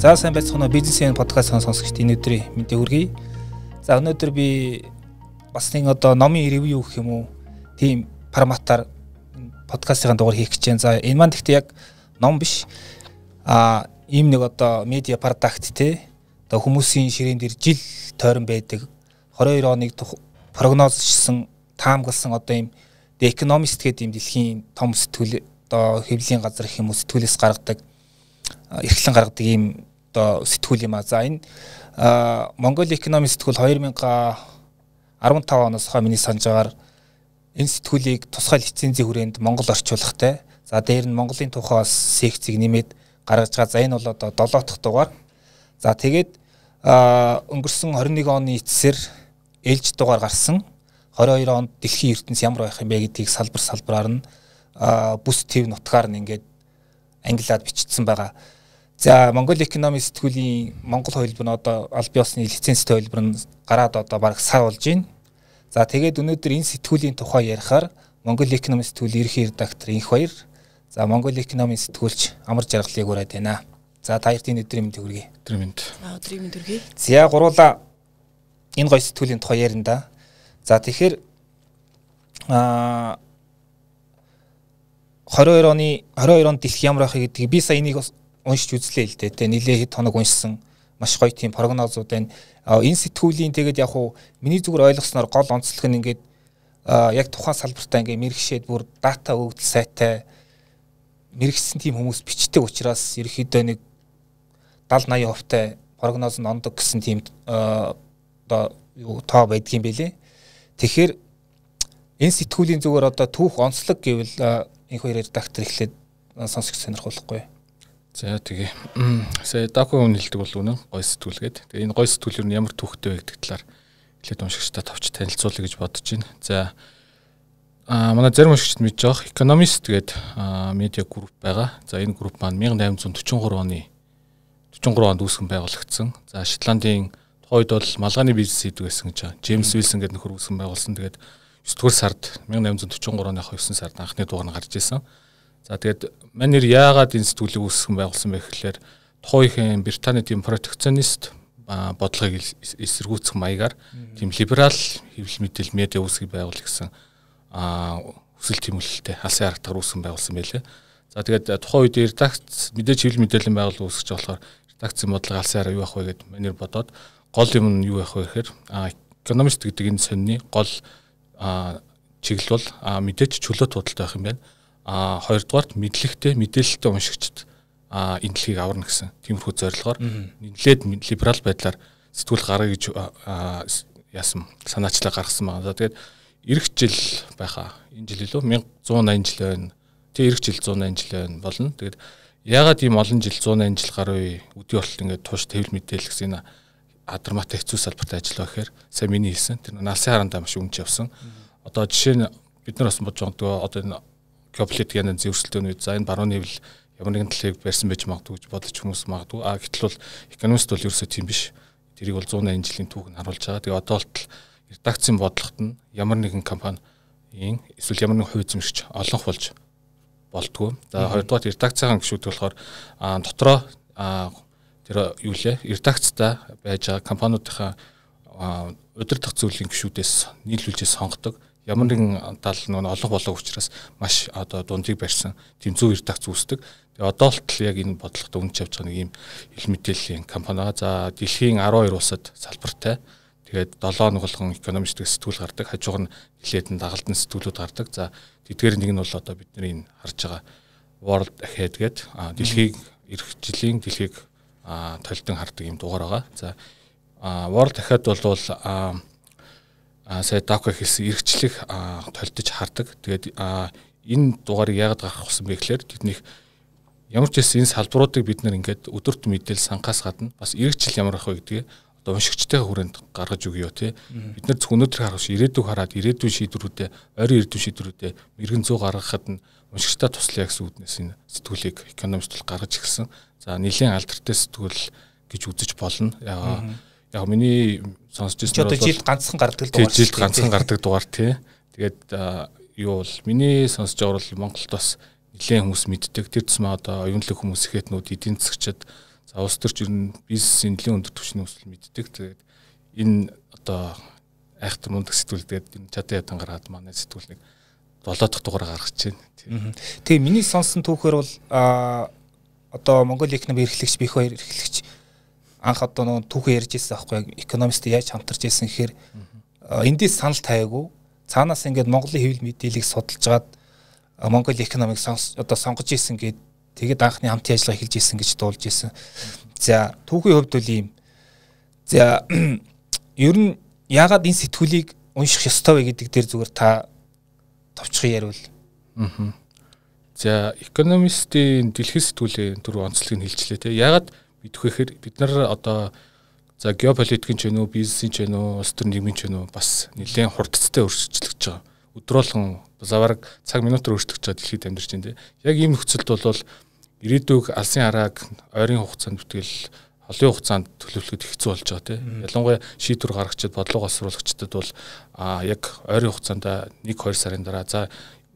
За 0.00 0.16
сайн 0.16 0.32
байцгаана 0.32 0.64
уу 0.64 0.72
бизнесийн 0.72 1.12
подкаст 1.12 1.52
сонсогчд 1.52 2.00
энэ 2.00 2.16
өдрийн 2.16 2.48
мэдээ 2.56 2.78
хүргэе. 2.80 3.12
За 3.84 3.98
өнөөдөр 4.00 4.30
би 4.32 4.46
бас 5.52 5.68
нэг 5.76 5.92
одоо 5.92 6.14
номын 6.16 6.48
ревю 6.48 6.80
гэх 6.80 6.96
юм 6.96 7.08
уу 7.12 7.24
тийм 7.76 8.08
форматаар 8.32 8.88
подкастын 9.68 10.16
дугаар 10.16 10.40
хийх 10.40 10.56
гэж 10.56 10.72
байна. 10.72 10.80
За 10.80 10.96
энэ 10.96 11.20
маань 11.20 11.36
гэхдээ 11.36 11.52
яг 11.52 11.76
ном 12.16 12.38
биш. 12.40 12.64
А 13.44 13.92
ийм 14.08 14.32
нэг 14.32 14.40
одоо 14.40 14.88
медиа 14.88 15.20
продакт 15.20 15.68
те 15.76 16.00
одоо 16.48 16.64
хүмүүсийн 16.64 17.12
ширээн 17.12 17.36
дээр 17.36 17.60
жил 17.60 17.76
тойрон 18.16 18.48
байдаг 18.48 18.88
22 19.36 19.68
оныг 19.68 19.92
прогнозчсан 20.56 21.44
таамагласан 21.76 22.32
одоо 22.32 22.56
ийм 22.56 22.72
The 23.20 23.28
Economist 23.28 23.84
гэдэг 23.84 24.00
ийм 24.00 24.12
дэлхийн 24.16 24.64
том 24.72 24.96
сэтгүүл 24.96 25.44
одоо 25.68 26.00
хэвлэлийн 26.08 26.40
газар 26.40 26.64
гэх 26.64 26.80
юм 26.80 26.88
уу 26.88 26.96
сэтгүүлээс 26.96 27.36
гаргадаг 27.36 27.84
эрхлэн 28.80 29.12
гаргадаг 29.12 29.44
ийм 29.44 29.89
одоо 30.10 30.44
сэтгүүл 30.44 30.84
юм 30.86 30.94
а. 30.94 31.02
За 31.02 31.22
энэ 31.22 31.40
Монгол 32.58 32.90
экономик 32.90 33.30
сэтгүүл 33.30 33.58
2015 33.58 34.36
оноос 35.20 35.86
хойш 35.88 36.02
миний 36.04 36.18
санаж 36.18 36.44
байгаагаар 36.44 36.74
энэ 37.54 37.68
сэтгүүлийг 37.68 38.26
тусгай 38.30 38.58
лицензийн 38.60 39.06
хүрээнд 39.06 39.38
Монгол 39.38 39.70
орчуулгатай. 39.70 40.40
За 40.66 40.80
дээр 40.80 41.06
нь 41.06 41.14
Монголын 41.14 41.50
тухай 41.50 41.82
бас 41.82 41.90
секцийг 41.90 42.58
нэмээд 42.58 42.94
гаргаж 43.26 43.54
байгаа. 43.54 43.70
За 43.70 43.78
энэ 43.82 43.98
бол 43.98 44.08
одоо 44.10 44.30
7 44.30 44.66
дахь 44.66 44.78
дугаар. 44.82 45.10
За 45.78 45.94
тэгээд 45.94 46.38
өнгөрсөн 46.82 47.92
21 47.94 48.26
оны 48.30 48.56
эцсээр 48.56 48.96
ээлж 49.64 49.94
дугаар 49.98 50.20
гарсан. 50.20 50.64
22 51.18 51.50
онд 51.50 51.70
дэлхийн 51.82 52.14
ертөнц 52.16 52.40
ямар 52.42 52.64
байх 52.64 52.80
юм 52.80 52.88
бэ 52.88 53.04
гэдгийг 53.04 53.28
салбар 53.28 53.60
салбараар 53.60 54.08
нь 54.08 54.22
бүс 55.24 55.44
төв 55.44 55.68
нутгаар 55.68 56.08
нь 56.08 56.22
ингээд 56.24 56.44
англиар 57.26 57.60
бичигдсэн 57.60 58.04
байгаа. 58.08 58.32
За 59.00 59.32
Монгол 59.32 59.56
экономик 59.56 60.02
сэтгүүлийн 60.04 60.74
Монгол 60.84 61.14
хувилбар 61.14 61.46
нь 61.48 61.54
одоо 61.56 61.88
аль 61.88 62.10
биесны 62.12 62.44
лицензтэй 62.44 63.00
хувилбар 63.00 63.32
нь 63.32 63.36
гараад 63.64 63.96
одоо 63.96 64.18
баг 64.20 64.36
сар 64.38 64.68
болж 64.68 64.76
байна. 64.84 65.08
За 65.72 65.88
тэгээд 65.88 66.20
өнөөдөр 66.20 66.52
энэ 66.60 66.68
сэтгүүлийн 66.68 67.16
тухай 67.16 67.48
ярихаар 67.48 67.88
Монгол 68.28 68.52
экономик 68.52 68.84
сэтгүүлийн 68.92 69.24
ерхий 69.24 69.48
редактор 69.48 69.88
Инх 69.88 70.12
Баяр, 70.12 70.28
за 70.92 71.06
Монгол 71.08 71.32
экономик 71.32 71.80
сэтгүүлч 71.80 72.44
Амар 72.44 72.68
Жаргалыг 72.68 73.08
ураад 73.08 73.32
байна. 73.32 73.64
За 74.04 74.20
та 74.20 74.36
хоёрын 74.36 74.60
өдрийн 74.60 74.84
мэнд 74.84 75.00
хүргэе. 75.00 75.32
Өдрийн 75.48 75.60
мэнд. 75.64 75.80
Аа 76.04 76.20
өдрийн 76.20 76.42
мэнд 76.44 76.54
хүргэе. 76.60 76.80
За 76.92 77.24
гуруула 77.32 77.80
энэ 78.76 78.90
гоё 78.92 79.00
сэтгүүлийн 79.00 79.40
тухай 79.40 79.64
ярина 79.64 79.82
да. 79.82 79.96
За 80.60 80.76
тэгэхээр 80.76 81.16
аа 82.52 83.16
22 85.24 85.72
оны 85.72 86.04
22 86.20 86.44
онд 86.44 86.60
дэлхий 86.60 86.84
ямар 86.84 87.08
байхыг 87.08 87.32
гэдгийг 87.32 87.48
би 87.48 87.60
сая 87.64 87.80
энийг 87.80 87.96
уншиж 88.50 88.74
үзлээ 88.74 89.06
л 89.06 89.16
дээ. 89.16 89.30
Тэ 89.30 89.46
нилээ 89.46 89.86
хэд 89.86 89.94
хоног 89.94 90.14
уншсан 90.18 90.58
маш 91.00 91.16
гоё 91.16 91.32
тийм 91.32 91.54
прогнозууд 91.54 92.10
байна. 92.10 92.28
Энэ 92.66 92.98
сэтгүүлийн 93.08 93.54
тэгээд 93.56 93.80
яг 93.80 93.90
хуу 93.94 94.14
миний 94.44 94.60
зүгээр 94.60 94.92
ойлгосноор 94.92 95.32
гол 95.32 95.48
онцлог 95.48 95.86
нь 95.88 95.96
ингээд 95.96 96.20
яг 97.16 97.26
тухайн 97.32 97.56
салбартаа 97.56 98.04
ингээд 98.04 98.20
мэрэгшээд 98.20 98.64
бүр 98.68 98.84
дата 99.00 99.32
өгдөл 99.32 99.64
сайтай 99.64 100.28
мэрэгсэн 101.32 101.80
тийм 101.80 101.96
хүмүүс 101.96 102.20
бичдэг 102.26 102.62
учраас 102.62 103.16
ерөөхдөө 103.16 103.62
нэг 103.64 103.78
70 104.90 105.24
80 105.24 105.30
хувьтай 105.30 105.64
прогноз 105.96 106.36
нь 106.36 106.50
ондог 106.50 106.74
гэсэн 106.76 107.00
тийм 107.00 107.24
юу 109.00 109.20
тоо 109.24 109.46
байдгийм 109.46 109.82
байлээ. 109.82 110.12
Тэгэхээр 110.76 111.12
энэ 112.20 112.36
сэтгүүлийн 112.36 112.82
зүгээр 112.84 113.08
одоо 113.08 113.26
түүх 113.30 113.56
онцлог 113.56 114.02
гэвэл 114.04 114.36
энэ 114.90 115.00
хоёр 115.00 115.16
редактор 115.16 115.64
эхлээд 115.64 115.92
сонсох 116.36 116.74
сонирхолтой. 116.74 117.46
За 118.12 118.38
тэгээ. 118.38 118.70
Сая 119.46 119.68
даку 119.70 120.02
үнэлдэг 120.02 120.34
бол 120.34 120.54
үнэн 120.58 120.78
гой 120.90 121.02
сэтгүүлгээд. 121.06 121.70
Тэгээ 121.70 121.86
энэ 121.86 121.94
гой 121.94 122.06
сэтгүүл 122.10 122.42
юу 122.42 122.50
ямар 122.50 122.74
түүхтэй 122.74 123.14
вэ 123.14 123.18
гэдэг 123.22 123.36
талаар 123.38 123.62
эхлээд 124.20 124.42
уншигчтай 124.42 124.82
товч 124.82 125.04
танилцуулъя 125.14 125.62
гэж 125.62 125.74
бодож 125.78 126.06
байна. 126.10 126.26
За 126.42 126.74
а 127.86 128.14
манай 128.14 128.34
зарим 128.34 128.52
уншигчд 128.52 128.82
мэдж 128.82 128.98
байгаа 128.98 129.30
Economist 129.30 129.86
гэдэг 129.86 130.18
медиа 130.74 131.06
групп 131.06 131.30
байгаа. 131.38 131.78
За 131.86 132.02
энэ 132.02 132.18
групп 132.18 132.42
маань 132.42 132.58
1843 132.58 133.54
оны 133.54 133.86
43 134.74 135.10
онд 135.10 135.22
үүсгэн 135.22 135.46
байгуулагдсан. 135.46 136.14
За 136.26 136.44
Шотландын 136.44 137.14
тухайд 137.46 137.70
бол 137.70 137.88
малгайны 137.98 138.34
бизнес 138.34 138.62
хийдэг 138.62 138.90
байсан 138.90 139.10
гэж 139.10 139.18
байгаа. 139.22 139.38
Джеймс 139.42 139.74
Вилсон 139.74 140.00
гэдэг 140.02 140.14
нөхөр 140.18 140.34
үүсгэн 140.34 140.58
байгуулсан. 140.58 140.94
Тэгээд 140.98 141.16
9 141.66 141.78
дугаар 141.78 141.94
сард 141.94 142.22
1843 142.46 143.26
оны 143.26 143.42
9 143.42 143.74
сард 143.74 143.96
анхны 143.98 144.26
дугаар 144.26 144.46
нь 144.46 144.54
гарч 144.54 144.70
ирсэн. 144.74 145.02
За 145.64 145.76
тэгээд 145.76 146.12
мань 146.34 146.54
нэр 146.54 146.64
яагаад 146.64 147.14
энэ 147.14 147.26
сэтгүүлийг 147.26 147.64
үүсгэн 147.64 147.96
байгуулсан 147.98 148.30
бэ 148.32 148.40
гэхээр 148.40 148.78
тухайхан 149.22 149.84
Британий 149.84 150.24
тийм 150.24 150.42
протекционист 150.42 151.32
бодлогыг 151.70 152.42
эсэргүүцэх 152.80 153.38
маягаар 153.38 153.76
тийм 154.18 154.34
либерал 154.34 154.74
хэвлэл 155.14 155.42
мэдээлэл 155.46 155.78
медиа 155.78 156.02
үүсгэж 156.02 156.28
байгуул 156.30 156.58
гэсэн 156.58 156.88
хүсэл 157.50 158.62
тэмүүлэлтэй 158.64 159.16
алсын 159.22 159.46
арга 159.46 159.62
тагар 159.62 159.78
үүсгэн 159.78 160.02
байгуулсан 160.02 160.34
байлээ. 160.34 160.62
За 161.14 161.22
тэгээд 161.22 161.46
тухайн 161.62 161.82
үед 161.86 161.96
редакц 161.98 162.74
мэдээж 162.74 162.98
хэвлэл 163.06 163.22
мэдээллийн 163.22 163.54
байгууллага 163.54 163.86
үүсгэж 163.86 164.08
болохоор 164.10 164.40
редакцийн 164.74 165.10
бодлого 165.12 165.38
алсын 165.38 165.60
арга 165.60 165.76
юу 165.78 165.84
ах 165.84 165.94
вэ 165.94 166.02
гэд 166.10 166.20
манер 166.32 166.54
бодоод 166.56 166.88
гол 167.30 167.50
юм 167.54 167.66
нь 167.78 167.86
юу 167.86 168.00
ах 168.02 168.16
вэ 168.16 168.26
гэхээр 168.26 168.48
экономист 169.22 169.62
гэдэг 169.62 169.86
энэ 169.94 170.02
сонины 170.02 170.36
гол 170.50 170.70
чиглэл 172.24 172.50
бол 172.56 172.66
мэдээж 173.04 173.38
чөлөө 173.44 173.68
туудалтай 173.70 174.06
байх 174.06 174.16
юм 174.16 174.24
байна. 174.26 174.40
А 174.90 175.22
хоёрдугаарт 175.22 175.78
мэдлэгтэй 175.78 176.34
мэдээлэлтэй 176.34 176.90
уншигчд 176.90 177.46
а 177.94 178.18
энэ 178.18 178.34
дэлхийг 178.34 178.58
аварна 178.58 178.82
гэсэн 178.90 179.14
тиймэрхүү 179.22 179.54
зорилгоор 179.54 179.98
нэлээд 180.02 180.82
либерал 180.82 181.42
байдлаар 181.46 181.78
сэтгүүл 182.10 182.42
гаргая 182.42 182.74
гэж 182.74 182.90
яасан 184.10 184.50
санаачлаа 184.66 185.14
гаргасан 185.14 185.46
байна. 185.46 185.70
Тэгээд 185.70 185.94
эх 185.94 186.64
жил 186.74 186.98
байхаа 187.38 187.70
энэ 187.94 188.06
жил 188.10 188.26
илүү 188.26 188.42
1180 188.82 189.30
жил 189.30 189.38
байна. 189.46 189.70
Тэг 190.10 190.26
эх 190.26 190.38
жил 190.42 190.58
180 190.58 190.98
жил 190.98 191.14
байна 191.14 191.38
болно. 191.38 191.70
Тэгээд 191.70 191.96
яагаад 192.50 192.82
ийм 192.82 192.98
олон 192.98 193.22
жил 193.22 193.38
180 193.38 193.78
жил 193.78 193.94
гаруй 193.94 194.42
өдөө 194.58 194.78
болтол 194.82 195.02
ингээд 195.06 195.22
туш 195.22 195.46
тэвэл 195.46 195.70
мэдээлэл 195.70 196.10
гэсэн 196.10 196.34
энэ 196.34 196.42
адарматай 197.06 197.62
хэцүү 197.62 197.78
салбарт 197.78 198.18
ажиллаа 198.18 198.46
гэхээр 198.50 198.70
сайн 198.90 199.10
миний 199.14 199.30
хэлсэн. 199.30 199.62
Тэр 199.62 199.78
налсын 199.78 200.18
харандаа 200.18 200.42
маш 200.42 200.58
үнч 200.58 200.82
явсан. 200.82 201.10
Одоо 201.62 201.86
жишээ 201.86 202.14
нь 202.18 202.26
бид 202.66 202.78
нар 202.78 202.90
бас 202.90 202.98
бодож 202.98 203.34
байгаа 203.38 203.66
одоо 203.66 203.82
энэ 203.82 203.98
геополитикийн 204.54 205.18
зэвсэлтийн 205.18 205.68
үед 205.70 205.80
за 205.82 205.96
энэ 205.96 206.08
баруун 206.08 206.34
нэвэл 206.34 206.56
ямар 207.00 207.12
нэгэн 207.16 207.32
талыг 207.32 207.56
барьсан 207.64 207.88
байж 207.88 208.04
магадгүй 208.04 208.36
гэж 208.36 208.44
бодож 208.52 208.76
хүмүүс 208.76 209.08
магадгүй. 209.08 209.40
А 209.40 209.56
гэтэл 209.56 209.88
бол 209.88 209.98
экономист 210.36 210.68
бол 210.68 210.84
ерөөсөө 210.84 211.08
тийм 211.08 211.26
биш. 211.26 211.56
Тэрийг 211.96 212.16
бол 212.20 212.28
180 212.28 212.66
жилийн 212.68 212.88
түүх 212.92 213.08
нь 213.08 213.16
харуулж 213.16 213.40
байгаа. 213.40 213.64
Тэгээ 213.64 213.80
одоо 213.80 213.98
л 214.00 214.08
редакцийн 214.68 215.16
бодлогот 215.16 215.58
нь 215.64 215.76
ямар 215.96 216.18
нэгэн 216.20 216.44
компанийн 216.44 217.64
эсвэл 217.80 218.04
ямар 218.04 218.20
нэгэн 218.20 218.30
хувь 218.30 218.44
эзэмшигч 218.44 218.92
олонх 218.92 219.24
болж 219.24 219.44
болтгоо. 220.30 220.76
За 220.92 221.08
хоёрдугаар 221.08 221.48
редакцийн 221.48 221.98
гишүүд 221.98 222.24
болохоор 222.28 222.54
дотроо 223.00 223.64
тэр 224.84 224.96
юу 225.24 225.34
лээ 225.34 225.58
редакцтай 225.64 226.36
байж 226.62 226.86
байгаа 226.86 227.08
компаниудынхаа 227.08 227.72
удирдах 228.94 229.34
зүйлийн 229.34 229.70
гишүүдээс 229.72 230.44
нийлүүлжээ 230.44 230.88
сонгодог 230.88 231.40
ямар 231.70 231.86
нэгэн 231.86 232.42
тал 232.42 232.58
нөгөө 232.58 232.90
олон 232.98 233.10
болоо 233.14 233.34
учраас 233.38 233.70
маш 234.02 234.26
одоо 234.34 234.66
дундыг 234.66 234.98
барьсан 234.98 235.38
тийм 235.62 235.78
зөв 235.78 235.94
редакц 235.94 236.26
үүсдэг. 236.26 236.58
Тэгээ 236.98 237.06
одоо 237.06 237.30
л 237.30 237.62
яг 237.62 237.76
энэ 237.78 237.94
бодлогот 237.94 238.34
үнж 238.34 238.56
авч 238.58 238.74
байгаа 238.82 238.90
нэг 238.90 238.98
юм 239.06 239.10
хэл 239.54 239.70
мэдээллийн 239.70 240.24
компани. 240.26 240.66
За 240.74 241.14
дэлхийн 241.14 241.62
12 241.62 241.94
улсад 241.94 242.34
салбартай. 242.34 242.98
Тэгээд 243.46 243.78
7 243.78 244.18
нэг 244.18 244.22
болгон 244.26 244.54
экономист 244.58 244.98
сэтгүүл 244.98 245.42
гардаг. 245.46 245.66
Хажууг 245.70 245.98
нь 246.04 246.10
нь 246.10 246.82
дагалдан 246.82 247.14
сэтгүүлүүд 247.14 247.58
гардаг. 247.62 247.86
За 247.94 248.10
тэдгээр 248.50 248.76
нэг 248.82 248.90
нь 248.90 249.00
бол 249.00 249.14
одоо 249.14 249.34
бидний 249.38 249.70
энэ 249.70 249.86
харж 250.02 250.18
байгаа 250.26 250.42
World 251.00 251.34
Ahead 251.40 251.78
гэдэг 251.78 252.06
дэлхийг 252.36 252.76
эх 253.08 253.24
жилийн 253.40 253.80
дэлхийг 253.80 254.14
толдон 255.06 255.36
хардаг 255.38 255.64
юм 255.66 255.78
дугаар 255.78 256.04
байгаа. 256.04 256.24
За 256.34 256.54
World 257.22 257.76
Ahead 257.80 258.04
бол 258.04 258.22
сая 260.10 260.42
дако 260.42 260.74
хэлсэн 260.74 261.06
эргчлэх 261.06 261.54
толдож 262.10 262.48
хардаг. 262.50 262.98
Тэгээд 263.02 263.38
энэ 263.38 264.42
дугаарыг 264.42 264.76
яагаад 264.76 265.06
гаргах 265.06 265.30
болсон 265.30 265.46
бэ 265.46 265.54
гэхээр 265.54 265.86
тэднийх 265.86 266.20
ямар 267.14 267.30
ч 267.30 267.38
гэсэн 267.38 267.62
энэ 267.62 267.74
салбаруудыг 267.78 268.26
бид 268.26 268.42
нэр 268.42 268.58
ингээд 268.58 268.90
өдөрт 268.90 269.30
мэдээл 269.30 269.58
санхаас 269.58 270.02
гадна 270.02 270.34
бас 270.38 270.58
эргэжил 270.58 270.98
ямар 270.98 271.18
ах 271.18 271.30
вэ 271.30 271.38
гэдгийг 271.38 271.66
одоо 272.02 272.16
уншигчтай 272.16 272.60
хүрээнд 272.64 272.96
гаргаж 273.12 273.42
өгье 273.46 273.70
тий. 273.70 273.92
Бид 274.10 274.48
нар 274.48 274.56
зөв 274.56 274.72
өнөөдөр 274.72 275.00
харах 275.04 275.20
шиг 275.20 275.36
ирээдүйг 275.36 275.66
хараад 275.68 275.92
ирээдүйн 275.92 276.32
шийдвэрүүдээ 276.32 276.88
ойрын 277.20 277.38
эрдэнэ 277.44 277.60
шийдвэрүүдээ 277.60 278.12
мэрэгэн 278.40 278.64
100 278.64 278.80
гаргахад 278.80 279.24
нь 279.28 279.42
уншигчтай 279.68 280.08
туслая 280.08 280.46
гэсэн 280.48 280.64
үднээс 280.64 280.96
энэ 281.04 281.14
сэтгүүлийг 281.28 281.76
экономист 281.92 282.32
бол 282.32 282.48
гаргаж 282.48 282.72
ирсэн. 282.80 283.06
За 283.36 283.60
нэлийн 283.60 283.92
алдартай 283.92 284.32
сэтгүүл 284.32 284.80
гэж 285.28 285.42
үзэж 285.44 285.70
болно. 285.76 286.16
Ягаа 286.24 286.72
яг 287.12 287.24
миний 287.28 287.84
сонсч 288.10 288.44
ирсэн 288.44 288.66
бол 288.66 288.76
жилд 288.76 289.02
ганцхан 289.06 289.38
гардаг 289.38 289.68
дугаар. 289.70 289.94
Жилд 289.94 290.14
ганцхан 290.18 290.50
гардаг 290.50 290.78
дугаар 290.82 291.06
тий. 291.06 291.36
Тэгээд 291.74 292.12
юу 292.76 293.00
бол 293.02 293.14
миний 293.24 293.66
сонсож 293.70 293.98
байгаа 293.98 294.18
бол 294.18 294.50
Монголд 294.50 294.70
бас 294.70 294.98
нэлээд 295.34 295.64
хүмүүс 295.64 295.84
мэддэг. 295.86 296.26
Тэр 296.28 296.44
тусмаа 296.44 296.76
одоо 296.76 297.06
оюунлаг 297.06 297.38
хүмүүс 297.38 297.70
ихэднүүд 297.70 298.12
эдийн 298.12 298.36
засгчид 298.36 298.82
За 299.30 299.44
улс 299.46 299.60
төрч 299.62 299.86
ер 299.86 299.90
нь 299.94 300.10
бизнесийн 300.26 300.74
нэлээд 300.74 300.96
өндөр 301.06 301.14
түвшний 301.14 301.46
өсөл 301.46 301.70
мэддэг. 301.70 302.10
Тэгээд 302.10 302.40
энэ 302.98 303.30
одоо 303.54 303.94
айхтар 304.58 304.90
мундаг 304.90 305.14
сэтгүүл 305.14 305.46
тэгээд 305.46 305.78
энэ 305.78 305.92
чадан 305.94 306.18
ядан 306.18 306.38
гаргаад 306.42 306.66
манай 306.66 306.90
сэтгүүл 306.98 307.30
нэг 307.30 307.40
7 308.02 308.26
дахь 308.26 308.42
дугаар 308.42 308.66
гаргаж 308.74 309.14
байна. 309.46 309.70
Тэгээ 310.02 310.18
миний 310.18 310.42
сонсон 310.42 310.82
түүхээр 310.82 311.22
бол 311.22 311.30
одоо 312.74 312.96
Монгол 313.06 313.30
эконом 313.30 313.62
эрхлэгч 313.62 314.02
бих 314.02 314.18
хоёр 314.18 314.34
эрхлэгч 314.34 314.82
анх 315.60 315.82
одоо 315.84 316.04
нөгөө 316.08 316.28
түүхээ 316.32 316.56
ярьж 316.56 316.72
ирсэн 316.76 316.96
аахгүй 316.96 317.36
экономист 317.36 317.84
яаж 317.86 318.10
хамтарч 318.10 318.48
ирсэн 318.48 318.68
гэхээр 318.68 318.92
эндээс 319.84 320.16
санал 320.16 320.40
тавиагүй 320.40 320.88
цаанаас 321.30 321.62
ингээд 321.68 321.86
Монголын 321.86 322.18
хэвлэл 322.20 322.46
мэдээллийг 322.48 322.84
судалж 322.84 323.22
гаад 323.22 323.46
Монгол 324.18 324.58
экономик 324.58 324.98
одоо 325.38 325.56
сонгож 325.56 325.88
ирсэн 325.92 326.18
гэд 326.18 326.36
тэгээд 326.74 327.00
анхны 327.00 327.30
хамтын 327.30 327.54
ажиллагаа 327.54 327.78
эхэлж 327.78 327.94
ирсэн 327.96 328.18
гэж 328.18 328.30
дуулж 328.36 328.62
ирсэн. 328.66 328.90
За 329.56 329.94
түүхийн 330.04 330.36
хувьд 330.36 330.52
бол 330.52 330.68
ийм. 330.68 330.92
За 331.86 332.26
ер 333.16 333.36
нь 333.38 333.56
яагаад 333.88 334.26
энэ 334.26 334.40
сэтгүүлийг 334.44 334.92
унших 335.14 335.46
ёстой 335.46 335.80
вэ 335.80 335.94
гэдэг 335.94 336.08
дээр 336.10 336.26
зүгээр 336.28 336.52
та 336.52 336.90
товчхон 337.78 338.10
ярил. 338.10 338.42
Аа. 338.96 339.32
За 340.18 340.52
экономистийн 340.60 341.72
дэлхийн 341.72 342.04
сэтгүүлийн 342.04 342.60
түр 342.60 342.84
онцлогийг 342.84 343.24
хэлжлээ 343.24 343.56
те. 343.56 343.72
Яагаад 343.72 344.12
мэдэх 344.44 344.62
гэхээр 344.62 344.90
бид 345.00 345.20
нар 345.20 345.50
одоо 345.50 345.92
за 346.60 346.72
геополитикийн 346.76 347.38
ч 347.40 347.48
вэ 347.48 347.56
нүү, 347.56 347.66
бизнесийн 347.72 348.12
ч 348.12 348.24
вэ 348.24 348.32
нүү, 348.32 348.60
улс 348.60 348.72
төр 348.76 348.92
нийгмийн 348.92 349.16
ч 349.16 349.24
вэ 349.26 349.32
нүү 349.32 349.44
бас 349.52 349.88
нэлээд 349.96 350.36
хурдцтай 350.36 350.84
өөрчлөгдөж 350.84 351.40
байгаа. 351.40 351.64
Өдрөөлгөн 351.96 352.46
завараг 352.84 353.24
цаг 353.48 353.64
минутаар 353.64 353.96
өөрчлөгдөж 353.96 354.24
байгаа 354.28 354.38
дэлхийд 354.38 354.68
амьдарч 354.68 354.90
байна. 354.92 355.16
Яг 355.44 355.56
ийм 355.56 355.72
нөхцөлд 355.72 356.08
бол 356.20 356.40
ирээдүйг 357.00 357.56
алсын 357.56 357.88
харааг 357.88 358.16
ойрын 358.52 358.84
хугацаанд 358.84 359.24
бүтгэл 359.24 359.52
олон 360.10 360.30
хугацаанд 360.36 360.66
төлөвлөхөд 360.82 361.22
хэцүү 361.24 361.48
болж 361.48 361.64
байгаа 361.64 361.86
тийм. 361.86 362.02
Ялангуяа 362.28 362.60
шийдвэр 362.76 363.12
гаргачид 363.16 363.56
бодлого 363.56 363.88
осруулагчдад 363.88 364.52
бол 364.52 364.70
а 365.16 365.40
яг 365.46 365.80
ойрын 365.88 366.12
хугацаанд 366.12 366.44
1 366.84 366.92
2 366.92 367.14
сарын 367.16 367.46
дараа 367.46 367.64
за 367.64 367.88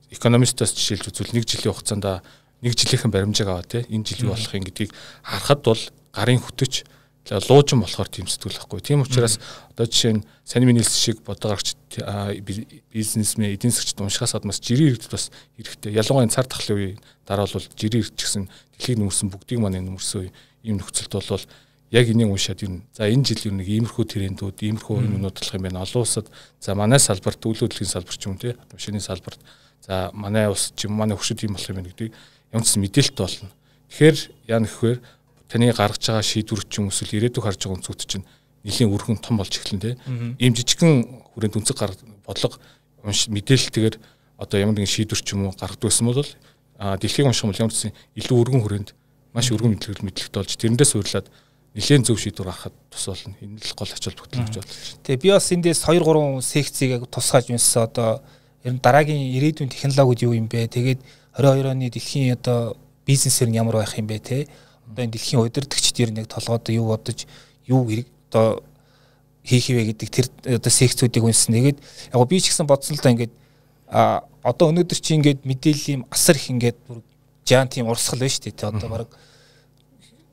экономистоос 0.09 0.73
жишээлж 0.73 1.13
үзвэл 1.13 1.35
нэг 1.37 1.45
жилийн 1.45 1.75
хугацаанд 1.75 2.25
нэг 2.65 2.73
жилийнхэн 2.73 3.13
баримжааг 3.13 3.49
аваа 3.53 3.69
тийм. 3.69 3.85
Энэ 3.93 4.05
жил 4.09 4.25
юу 4.27 4.33
болох 4.33 4.55
юм 4.57 4.65
гэдгийг 4.65 4.91
харахад 5.21 5.61
бол 5.61 5.83
гарын 6.17 6.41
хөтөч 6.41 6.89
луужин 7.25 7.81
болохоор 7.81 8.09
тийм 8.09 8.29
сэтгүүл 8.29 8.57
байхгүй. 8.61 8.81
Тийм 8.81 9.01
учраас 9.05 9.41
одоо 9.73 9.85
жишээ 9.89 10.13
нь 10.21 10.25
сайн 10.45 10.65
миний 10.65 10.85
хэлсэн 10.85 11.01
шиг 11.01 11.19
бодлого 11.25 11.57
гаргач 11.57 11.77
бизнесмен 12.93 13.57
эдийн 13.57 13.73
засгчд 13.73 14.01
уншихаас 14.01 14.37
гадна 14.37 14.53
бас 14.53 14.61
жирийн 14.61 14.93
иргэд 14.93 15.09
бас 15.09 15.33
хэрэгтэй. 15.57 15.93
Ялангуяа 15.93 16.29
цар 16.29 16.45
тахлын 16.45 16.77
үеийн 16.77 17.01
дараа 17.25 17.49
бол 17.49 17.65
жирийн 17.81 18.05
иргэд 18.05 18.21
гэсэн 18.21 18.49
дэлхийг 18.77 18.99
нөмөрсөн 19.01 19.33
бүгдийг 19.33 19.61
маань 19.61 19.81
нөмөрсөн 19.89 20.29
ийм 20.69 20.77
нөхцөлд 20.85 21.13
бол 21.17 21.45
яг 21.97 22.09
энийг 22.13 22.29
уншаад 22.29 22.61
юм. 22.61 22.85
За 22.93 23.09
энэ 23.09 23.25
жил 23.25 23.49
юу 23.49 23.57
нэг 23.57 23.69
иймэрхүү 23.73 24.05
трендүүд, 24.05 24.59
иймэрхүү 24.61 24.97
юмнууд 25.09 25.37
болох 25.39 25.55
юм 25.55 25.65
байна. 25.65 25.81
Олон 25.81 26.03
улсад 26.05 26.29
за 26.61 26.75
манай 26.75 26.99
салбарт 27.01 27.41
үйл 27.47 27.65
хөдлөлийн 27.65 27.89
салбар 27.89 28.17
ч 28.19 28.27
юм 28.27 28.37
те 28.37 28.57
машины 28.73 29.01
салбарт 29.01 29.41
за 29.81 30.11
манай 30.13 30.49
улс 30.49 30.73
ч 30.77 30.91
юм 30.91 30.99
манай 30.99 31.17
хөшөд 31.17 31.47
юм 31.47 31.55
болох 31.55 31.71
юм 31.71 31.77
байна 31.81 31.89
гэдгийг 31.89 32.13
ямар 32.55 32.63
ч 32.63 32.79
мэдээлэлт 32.79 33.19
болно. 33.19 33.51
Тэгэхээр 33.91 34.17
яа 34.47 34.61
нэхвэр 34.63 35.03
таны 35.51 35.75
гаргаж 35.75 35.99
байгаа 36.07 36.23
шийдвэр 36.23 36.63
ч 36.71 36.79
юм 36.79 36.95
эсвэл 36.95 37.19
ирээдүйг 37.19 37.43
харж 37.43 37.67
байгаа 37.67 37.79
үнцүүд 37.83 38.01
чинь 38.07 38.25
нэлийн 38.63 38.95
өргөн 38.95 39.19
том 39.19 39.43
болж 39.43 39.51
эхэлнэ 39.59 39.83
те. 39.83 39.99
Ийм 40.39 40.55
жижигхэн 40.55 41.35
хүрээнд 41.35 41.59
үнцэг 41.59 41.77
гар 41.77 41.93
бодлого 42.23 42.63
мэдээлэлтэйгээр 43.03 43.97
одоо 44.39 44.57
ямар 44.63 44.79
нэгэн 44.79 44.89
шийдвэр 44.89 45.21
ч 45.21 45.35
юм 45.35 45.51
уу 45.51 45.55
гаргадаг 45.59 45.83
байсан 45.83 46.07
бол 46.07 46.23
дэлхийн 46.79 47.29
унших 47.29 47.45
юм 47.45 47.55
ямар 47.59 47.75
ч 47.75 47.91
илүү 47.91 48.37
өргөн 48.39 48.63
хүрээнд 48.63 48.89
маш 49.35 49.51
өргөн 49.51 49.75
мэдлэгт 49.75 50.07
мэдлэгт 50.07 50.35
болж 50.35 50.55
тэрэндээ 50.55 50.89
суурлаад 50.89 51.27
нэлээд 51.75 52.07
зөв 52.07 52.19
шийдвэр 52.23 52.49
гаргахад 52.49 52.75
тус 52.89 53.05
болно. 53.11 53.35
Энэ 53.43 53.59
л 53.59 53.75
гол 53.75 53.91
ач 53.91 54.03
холбогдол 54.07 54.43
гэж 54.47 54.55
бодлоо. 54.63 55.03
Тэгээ 55.03 55.23
би 55.23 55.29
бас 55.35 55.51
эндээс 55.51 55.81
2 55.91 55.99
3 56.03 56.39
секцийг 56.39 57.03
тусгаж 57.11 57.51
юмсан 57.51 57.91
одоо 57.91 58.23
ер 58.63 58.73
нь 58.73 58.81
дараагийн 58.81 59.35
ирээдүйн 59.35 59.71
технологиуд 59.75 60.23
юу 60.23 60.39
юм 60.39 60.47
бэ? 60.47 60.71
Тэгээд 60.71 61.03
22 61.37 61.71
оны 61.71 61.91
дэлхийн 61.91 62.39
одоо 62.39 62.77
бизнесээр 63.07 63.51
нь 63.51 63.59
ямар 63.59 63.83
байх 63.83 63.99
юм 63.99 64.07
бэ 64.07 64.19
те? 64.19 64.47
Одоо 64.87 65.05
энэ 65.05 65.15
дэлхийн 65.19 65.43
удирдгчд 65.43 66.01
ер 66.01 66.11
нь 66.11 66.19
яг 66.23 66.29
толгойд 66.31 66.71
юу 66.71 66.95
бодож 66.95 67.27
юу 67.67 67.85
хэрэг 67.87 68.09
одоо 68.31 68.63
хийх 69.43 69.69
вэ 69.69 69.93
гэдэг 69.93 70.09
тэр 70.09 70.27
одоо 70.57 70.71
секцүүдийг 70.71 71.25
үнсэн. 71.25 71.55
Тэгээд 71.55 71.79
яг 72.15 72.29
би 72.29 72.41
ч 72.41 72.49
гэсэн 72.49 72.67
бодсон 72.67 72.97
л 72.97 73.03
да 73.03 73.11
ингээд 73.11 73.35
а 73.91 74.25
одоо 74.43 74.71
өнөөдөр 74.73 74.99
чи 75.01 75.15
ингээд 75.19 75.45
мэдээллийн 75.45 76.07
асар 76.09 76.37
их 76.37 76.49
ингээд 76.49 76.79
жаан 77.45 77.69
тийм 77.69 77.91
урсгал 77.91 78.23
байна 78.23 78.33
шүү 78.33 78.45
дээ. 78.49 78.71
Одоо 78.71 78.89
баг 78.89 79.09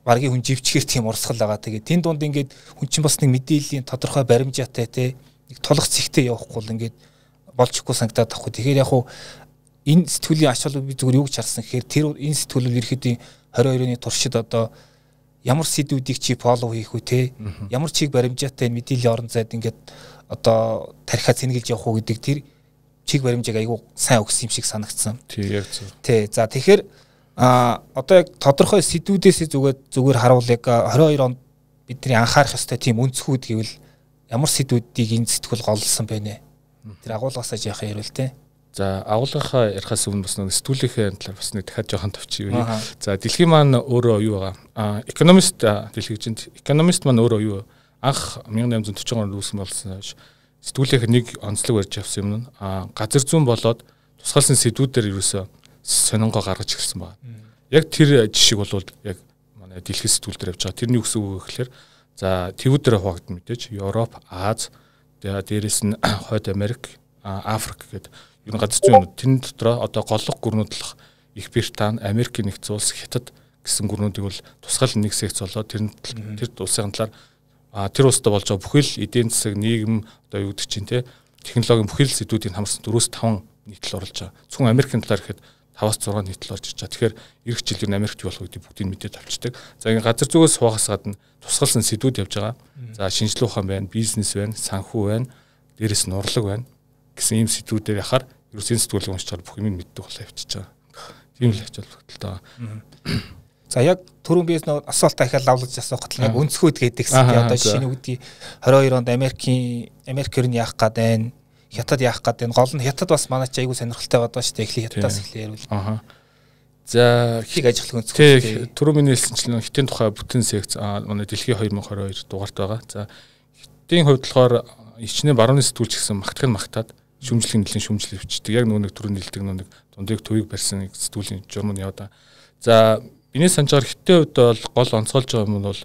баргийн 0.04 0.32
хүн 0.32 0.42
живчгээр 0.42 0.86
тийм 0.88 1.06
урсгал 1.06 1.36
байгаа. 1.38 1.60
Тэгээ 1.60 1.82
тэн 1.84 2.00
дунд 2.00 2.22
ингээд 2.22 2.50
хүн 2.78 2.88
чинь 2.88 3.04
бас 3.04 3.20
нэг 3.20 3.30
мэдээллийн 3.30 3.84
тодорхой 3.84 4.24
баримжаатай 4.24 4.86
те 4.86 5.04
нэг 5.48 5.58
тулах 5.60 5.86
цэгтэй 5.86 6.32
явахгүй 6.32 6.62
л 6.62 6.72
ингээд 6.72 6.96
болчихгүй 7.52 7.94
санагдаад 7.94 8.32
тахгүй. 8.32 8.50
Тэгэхээр 8.50 8.80
яг 8.82 8.88
хуу 8.88 9.06
энэ 9.86 10.06
сэтгүүлийн 10.06 10.50
ач 10.50 10.62
холбогдол 10.62 10.88
би 10.88 10.98
зүгээр 10.98 11.18
юу 11.18 11.26
гэж 11.26 11.36
харсан 11.38 11.64
гэхээр 11.64 11.86
тэр 11.88 12.04
энэ 12.14 12.38
сэтгүүлэл 12.38 12.78
ерөөхдийн 12.80 13.18
22-ны 13.52 13.96
туршид 13.98 14.34
одоо 14.36 14.70
ямар 15.42 15.66
сэдвүүдийг 15.66 16.18
чи 16.22 16.34
фоллоу 16.38 16.72
хийх 16.72 16.94
үү 16.94 17.02
те 17.02 17.20
ямар 17.70 17.90
чиг 17.90 18.10
баримжаатай 18.14 18.70
мэдээллийн 18.70 19.12
орон 19.12 19.28
зайд 19.28 19.50
ингээд 19.52 19.78
одоо 20.30 20.94
тархиа 21.04 21.34
цэнгэлж 21.34 21.74
явах 21.74 21.86
уу 21.86 21.98
гэдэг 21.98 22.18
тэр 22.22 22.38
чиг 23.04 23.22
баримжааг 23.26 23.58
айгүй 23.58 23.82
сайн 23.98 24.22
өгсөн 24.22 24.46
юм 24.46 24.54
шиг 24.54 24.64
санагдсан. 24.64 25.18
Тий 25.26 25.50
яг 25.50 25.66
зөв. 25.66 25.90
Тий. 26.00 26.30
За 26.30 26.46
тэгэхээр 26.46 26.86
А 27.36 27.80
одоо 27.94 28.20
яг 28.20 28.28
тодорхой 28.36 28.84
сэдвүүдээс 28.84 29.48
зүгээр 29.48 29.76
зүгээр 29.88 30.18
харуул 30.20 30.48
яг 30.52 30.68
22 30.68 31.16
онд 31.24 31.38
бидний 31.88 32.16
анхаарах 32.16 32.52
ёстой 32.60 32.76
тийм 32.76 33.00
өнцгүүд 33.00 33.42
гэвэл 33.48 33.72
ямар 34.28 34.50
сэдвүүдийг 34.52 35.16
энэ 35.16 35.32
сэтгүүл 35.32 35.64
голлсон 35.64 36.04
бэ 36.04 36.20
нэ? 36.20 36.44
Тэр 37.00 37.16
агуулгасаа 37.16 37.56
яах 37.56 37.80
ярил 37.88 38.12
те. 38.12 38.36
За 38.72 39.04
агуулгынхаа 39.04 39.68
ярихаас 39.76 40.08
өмнө 40.08 40.24
бас 40.24 40.38
нэг 40.40 40.48
сэтгүүлийнхээ 40.48 41.20
талаар 41.20 41.36
бас 41.36 41.52
нэг 41.52 41.68
дахиад 41.68 41.92
жоохон 41.92 42.12
товчий. 42.16 42.48
За 43.04 43.20
дэлхийн 43.20 43.52
маань 43.52 43.76
өөрөө 43.76 44.18
юу 44.24 44.40
байгаа? 44.40 44.56
А 44.72 45.04
экономист 45.04 45.60
дэлхийчэнд 45.60 46.56
экономист 46.56 47.04
маань 47.04 47.20
өөрөө 47.20 47.40
юу? 47.44 47.60
Анх 48.00 48.40
1840 48.48 49.28
онд 49.28 49.36
үүсгэн 49.36 49.60
болсон 49.60 50.00
сэтгүүлийнх 50.64 51.04
нэг 51.12 51.26
онцлог 51.44 51.84
барьж 51.84 52.00
авсан 52.00 52.22
юм 52.24 52.32
нь 52.32 52.46
а 52.56 52.88
газар 52.96 53.20
зүүн 53.20 53.44
болоод 53.44 53.84
тусгаалсан 54.22 54.56
сэдвүүдээр 54.56 55.10
ерөөсөө 55.12 55.44
сонингоо 55.82 56.40
гаргаж 56.40 56.72
ирсэн 56.72 57.02
байна. 57.02 57.18
Яг 57.68 57.90
тэр 57.92 58.30
жишиг 58.32 58.56
бол 58.56 58.72
яг 59.04 59.18
манай 59.60 59.84
дэлхийн 59.84 60.16
сэтгүүл 60.16 60.38
дээр 60.38 60.56
явж 60.56 60.62
байгаа. 60.64 60.80
Тэрний 60.80 61.00
үгс 61.02 61.14
үг 61.18 61.44
гэхээр 61.44 61.70
за 62.16 62.54
твүүдээр 62.56 62.96
хуваагдсан 63.02 63.34
мэдээж 63.36 63.62
Европ, 63.74 64.16
Аз, 64.30 64.70
дээрээс 65.20 65.82
нь 65.82 65.98
Хойд 66.30 66.46
Америк, 66.48 66.94
Африк 67.20 67.82
гэдэг 67.90 68.14
нь 68.50 68.58
газар 68.58 68.80
зүйн 68.82 69.06
тэрний 69.14 69.40
дотроо 69.40 69.86
одоо 69.86 70.02
голлох 70.02 70.38
гүрнүүдлэх 70.42 70.96
Их 71.34 71.50
Британи, 71.50 71.98
Америкийн 72.02 72.46
нэгдсэн 72.50 72.76
улс, 72.76 72.92
Хятад 72.92 73.32
гэсэн 73.64 73.88
гүрнүүдийг 73.88 74.24
бол 74.26 74.38
тусгаал 74.60 74.92
нэг 75.00 75.14
секц 75.14 75.40
болоод 75.40 75.70
тэр 75.70 75.88
тэр 76.36 76.50
улсын 76.60 76.92
талаар 76.92 77.12
тэр 77.88 78.10
улсад 78.10 78.28
болж 78.28 78.44
байгаа 78.44 78.60
бүхэл 78.60 79.00
эдийн 79.00 79.30
засаг, 79.32 79.56
нийгэм 79.56 80.04
одоо 80.28 80.40
юу 80.44 80.52
гэдэг 80.52 80.68
чинь 80.68 80.84
те 80.84 81.06
технологийн 81.40 81.88
бүхэл 81.88 82.12
сэдвүүдийг 82.12 82.52
хамарсан 82.52 82.84
4-5 82.84 83.48
нийтлэл 83.64 83.96
оруулж 83.96 84.18
байгаа. 84.18 84.36
Зөвхөн 84.50 84.74
Америкийн 84.74 85.00
талаар 85.00 85.22
гэхэд 85.24 85.40
5-6 85.72 86.28
нийтлэл 86.28 86.52
орж 86.52 86.64
иж 86.68 86.76
байгаа. 86.76 86.92
Тэгэхээр 86.92 87.14
эх 87.48 87.58
жил 87.64 87.80
юу 87.80 87.96
Америкт 87.96 88.20
юу 88.20 88.28
болох 88.28 88.44
гэдэг 88.44 88.60
бүгдийг 88.60 88.88
мэдээд 88.92 89.16
авчдаг. 89.16 89.52
За 89.80 89.88
ингэ 89.88 90.04
газар 90.04 90.28
зүгээс 90.28 90.60
хуваахаас 90.60 90.88
гадна 90.92 91.16
тусгалсан 91.40 91.80
сэдвүүд 91.80 92.20
явж 92.28 92.32
байгаа. 92.36 92.54
За 92.92 93.08
шинжилгээ 93.08 93.48
ухаан 93.48 93.66
байна, 93.70 93.88
бизнес 93.88 94.36
байна, 94.36 94.52
санхүү 94.52 95.02
байна, 95.08 95.26
дээрээс 95.80 96.10
нь 96.10 96.12
урлаг 96.12 96.44
байна 96.44 96.64
гэсэн 97.16 97.44
ийм 97.44 97.48
сэдвүүдээр 97.48 98.02
яхаар 98.02 98.24
ерөөс 98.52 98.68
энэ 98.72 98.82
сэтгүүлийг 98.84 99.12
байгаа 99.16 99.44
бүх 99.44 99.58
юм 99.58 99.76
мэддэг 99.76 100.04
болоо 100.04 100.22
явчихж 100.22 100.50
байгаа. 100.60 100.72
Тийм 101.38 101.50
л 101.52 101.62
ач 101.62 101.74
холбогдолтой. 101.76 102.36
За 103.72 103.80
яг 103.80 104.04
түрүүн 104.20 104.46
би 104.46 104.60
нөө 104.60 104.84
асуулт 104.84 105.16
дахиад 105.16 105.48
лавлаж 105.48 105.72
асуухад 105.72 106.12
л 106.20 106.24
яг 106.28 106.36
өнцгөөд 106.36 106.76
гэдэгсэн. 106.76 107.24
Одоо 107.24 107.56
жишээ 107.56 107.80
нь 107.80 107.88
үгдий 107.88 108.16
22 108.60 109.00
онд 109.00 109.08
Америкийн 109.08 109.88
Америкэр 110.04 110.46
нь 110.46 110.60
яах 110.60 110.76
гээд 110.76 110.96
байна 111.00 111.32
хятад 111.72 112.00
яах 112.04 112.20
гээд 112.20 112.44
энэ 112.44 112.52
гол 112.52 112.72
нь 112.76 112.84
хятад 112.84 113.08
бас 113.08 113.32
манай 113.32 113.48
чи 113.48 113.64
айгүй 113.64 113.72
сонирхолтой 113.72 114.20
байгаа 114.20 114.44
шүү 114.44 114.56
дээ. 114.60 114.66
Эхлээ 114.68 114.84
хятадаас 114.92 115.18
эхлэе 115.24 115.44
ярил. 115.48 115.66
Аа. 115.72 116.04
За 116.84 117.40
хийг 117.48 117.64
ажиглах 117.64 118.04
өнцгөө. 118.04 118.76
Түрүү 118.76 118.94
миний 119.00 119.16
хэлсэнчлэн 119.16 119.64
хитийн 119.64 119.88
тухай 119.88 120.12
бүтэн 120.12 120.44
секц 120.44 120.76
манай 120.76 121.24
дэлхийн 121.24 121.56
2022 121.56 122.28
дугаарт 122.28 122.56
байгаа. 122.60 122.80
За 122.92 123.08
хитийн 123.56 124.04
хувьд 124.04 124.28
болохоор 124.28 124.68
ичнээ 125.00 125.32
барууны 125.32 125.64
сэтгүүлч 125.64 125.96
гэсэн 125.96 126.20
магтахын 126.20 126.52
магтаад 126.52 126.92
шүмжлэгийн 127.22 127.62
нэлийн 127.62 127.84
шүмжил 127.86 128.18
өвчдөг. 128.18 128.50
Яг 128.50 128.66
нүг 128.66 128.90
түрүү 128.90 129.14
нэлдэг 129.14 129.42
нүг 129.46 129.68
дундыг 129.94 130.20
төвийг 130.26 130.50
барьсан 130.50 130.84
нэг 130.86 130.94
сэтгүүлийн 130.98 131.46
журмын 131.46 131.78
яваа. 131.78 132.10
За 132.58 132.98
биний 133.32 133.48
санджаар 133.48 133.86
хитийн 133.86 134.26
хувьд 134.26 134.34
бол 134.34 134.60
гол 134.74 134.98
онцгойлж 134.98 135.30
байгаа 135.30 135.46
юм 135.46 135.62
бол 135.62 135.80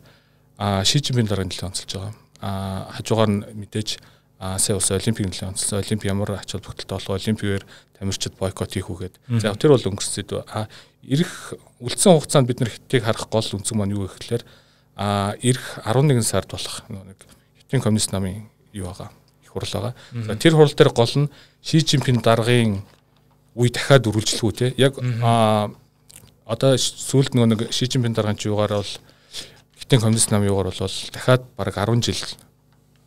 а 0.58 0.84
шижимийн 0.84 1.30
дараа 1.30 1.46
нэлээд 1.46 1.70
онцолж 1.70 1.92
байгаа. 1.94 2.14
А 2.42 2.90
хажуугаар 2.98 3.30
нь 3.30 3.42
мэдээж 3.54 4.02
а 4.40 4.58
сая 4.58 4.78
ус 4.78 4.90
олимпик 4.90 5.30
нөлөө 5.30 5.54
онцлсон 5.54 5.82
олимп 5.82 6.06
ямар 6.06 6.42
ач 6.42 6.58
холбогдолтой 6.58 6.98
болох 6.98 7.22
олимпигээр 7.22 7.64
тамирчид 7.98 8.34
бойкот 8.38 8.74
хийх 8.74 8.90
үгээд. 8.90 9.16
За 9.42 9.54
тэр 9.54 9.78
бол 9.78 9.90
өнгөрсөн 9.94 10.26
зүйл 10.26 10.46
а 10.50 10.70
ирэх 11.06 11.54
үлдсэн 11.82 12.18
хугацаанд 12.18 12.50
бид 12.50 12.62
нар 12.62 12.70
хиттийг 12.70 13.06
харах 13.06 13.30
гол 13.30 13.46
үнцэг 13.46 13.78
маань 13.78 13.94
юу 13.94 14.10
гэхээр 14.10 14.46
а 14.98 15.34
ирэх 15.42 15.82
11 15.86 16.22
сард 16.22 16.50
болох 16.50 16.86
нэг 16.90 17.18
хятадын 17.62 17.82
коммунист 17.82 18.14
намын 18.14 18.50
юу 18.74 18.90
байгаа 18.94 19.10
их 19.58 19.72
хурл 19.72 19.94
байгаа. 20.14 20.36
Тэр 20.38 20.54
хурл 20.56 20.74
дээр 20.74 20.90
гол 20.94 21.14
нь 21.16 21.30
Ши 21.62 21.82
Жинпин 21.82 22.22
даргын 22.22 22.84
үе 23.56 23.70
дахиад 23.70 24.08
үргэлжлэхүү 24.08 24.52
те. 24.54 24.74
Яг 24.78 24.98
одоо 26.46 26.78
сүүлд 26.78 27.34
нөгөө 27.34 27.50
нэг 27.50 27.62
Ши 27.74 27.90
Жинпин 27.90 28.14
даргаан 28.14 28.38
чи 28.38 28.48
юугаар 28.48 28.80
бол 28.80 28.94
хятадын 29.82 30.02
коммунист 30.02 30.32
намын 30.32 30.48
юугаар 30.48 30.72
бол 30.72 30.98
дахиад 31.12 31.44
бараг 31.58 31.76
10 31.76 32.06
жил 32.06 32.22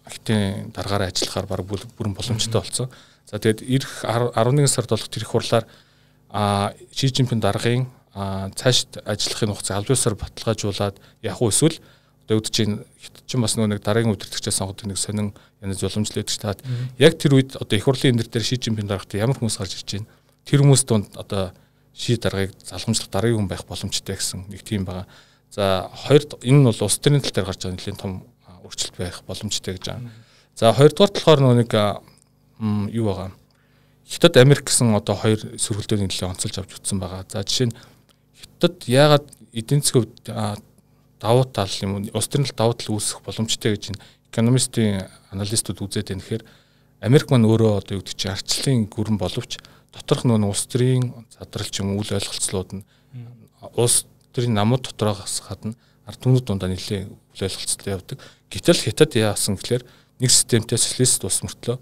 хятадын 0.05 0.73
даргаараа 0.75 1.09
ажиллахаар 1.09 1.47
бараг 1.47 1.67
бүрэн 1.67 2.15
боломжтой 2.15 2.61
болсон. 2.61 2.91
За 3.31 3.39
тэгээд 3.39 3.63
ирэх 3.63 4.05
11 4.05 4.67
сард 4.69 4.91
болох 4.91 5.09
тэр 5.09 5.23
их 5.23 5.31
хурлаар 5.31 5.67
а 6.29 6.75
Ши 6.93 7.09
Жинпин 7.09 7.41
даргын 7.41 7.87
цаашд 8.13 8.99
ажиллахын 9.07 9.55
хугацаа 9.55 9.79
албаасаар 9.79 10.15
баталгаажуулаад 10.19 10.97
явах 11.23 11.43
уу 11.43 11.51
эсвэл 11.55 11.79
одоо 12.27 12.43
үүдэж 12.43 12.55
хятадчин 13.31 13.47
бас 13.47 13.55
нөгөө 13.55 13.71
нэг 13.71 13.83
дараагийн 13.87 14.11
удирдагчаа 14.11 14.51
сонгодог 14.51 14.91
нэг 14.91 14.99
сонин 14.99 15.31
янз 15.63 15.79
байдаг 15.79 16.35
таад 16.35 16.59
яг 16.99 17.15
тэр 17.15 17.39
үед 17.39 17.55
одоо 17.55 17.77
их 17.79 17.87
хурлын 17.87 18.19
энэ 18.19 18.27
дээр 18.27 18.43
Ши 18.43 18.59
Жинпин 18.59 18.91
даргатай 18.91 19.23
ямар 19.23 19.39
хүмүүс 19.39 19.59
гарч 19.63 19.79
ирж 19.79 20.03
байна 20.03 20.11
тэр 20.43 20.67
хүмүүс 20.67 20.83
донд 20.83 21.15
одоо 21.15 21.55
Ши 21.95 22.19
даргаыг 22.19 22.51
залхамжлах 22.59 23.07
дараагийн 23.07 23.47
хүн 23.47 23.51
байх 23.51 23.63
боломжтой 23.71 24.19
гэсэн 24.19 24.51
нэг 24.51 24.67
тийм 24.67 24.83
байгаа. 24.83 25.07
За 25.51 25.91
хоёр 25.95 26.27
энэ 26.43 26.59
нь 26.59 26.67
бол 26.67 26.83
улс 26.83 26.99
төрийн 26.99 27.23
тал 27.23 27.31
дээр 27.31 27.47
гарч 27.47 27.63
байгаа 27.63 27.79
нэлийн 27.79 27.99
том 28.03 28.13
өөрчлөлт 28.67 28.97
байх 28.99 29.23
боломжтой 29.23 29.79
гэж 29.79 29.85
байгаа. 29.87 30.11
За 30.59 30.75
хоёрдугаар 30.75 31.13
талаар 31.15 31.55
нэг 31.55 31.71
юу 32.91 33.05
байгаа. 33.15 33.31
Хятад 34.11 34.37
Америк 34.43 34.67
гэсэн 34.67 34.91
одоо 34.95 35.15
хоёр 35.15 35.39
сөргөлтөний 35.55 36.11
нэлээд 36.11 36.35
онцолж 36.35 36.59
авч 36.59 36.83
утсан 36.83 36.99
байгаа. 36.99 37.23
За 37.31 37.47
жишээ 37.47 37.71
нь 37.71 37.79
Хятад 38.35 38.83
яагаад 38.87 39.27
эдийн 39.53 39.83
засгийн 39.83 40.09
давуу 41.21 41.45
тал 41.45 41.71
юм 41.85 42.09
улс 42.17 42.29
төрийн 42.29 42.51
давуу 42.57 42.75
тал 42.75 42.97
үүсэх 42.97 43.21
боломжтой 43.23 43.77
гэж 43.77 43.93
экономистийн 44.33 45.07
аналистууд 45.31 45.85
үзээд 45.85 46.11
байна 46.11 46.25
гэхээр 46.25 46.45
Америк 47.01 47.31
маань 47.31 47.49
өөрөө 47.49 47.81
одоо 47.81 47.95
юу 47.97 48.03
гэдэг 48.03 48.17
чинь 48.17 48.33
арчлалын 48.33 48.89
гүрэн 48.89 49.19
боловч 49.21 49.61
доторх 49.93 50.25
нөө 50.25 50.49
улс 50.49 50.65
төрийн 50.67 51.13
задралч 51.37 51.75
юм 51.81 51.97
үйл 51.97 52.13
ойлголцлууд 52.17 52.71
нь 52.81 52.85
улс 53.77 54.07
төрийн 54.33 54.55
намууд 54.55 54.87
дотроос 54.87 55.43
гадна 55.45 55.77
ард 56.07 56.21
түмнүүд 56.23 56.47
дундаа 56.47 56.71
нэлээд 56.71 57.11
үйл 57.11 57.45
ойлголцтой 57.45 57.91
явдаг. 57.95 58.19
Гэтэл 58.51 58.85
хятад 58.85 59.13
яасан 59.15 59.57
гэхээр 59.59 59.83
нэг 60.21 60.31
системтэй 60.31 60.79
социалист 60.79 61.25
улс 61.25 61.43
мөртлөө 61.43 61.79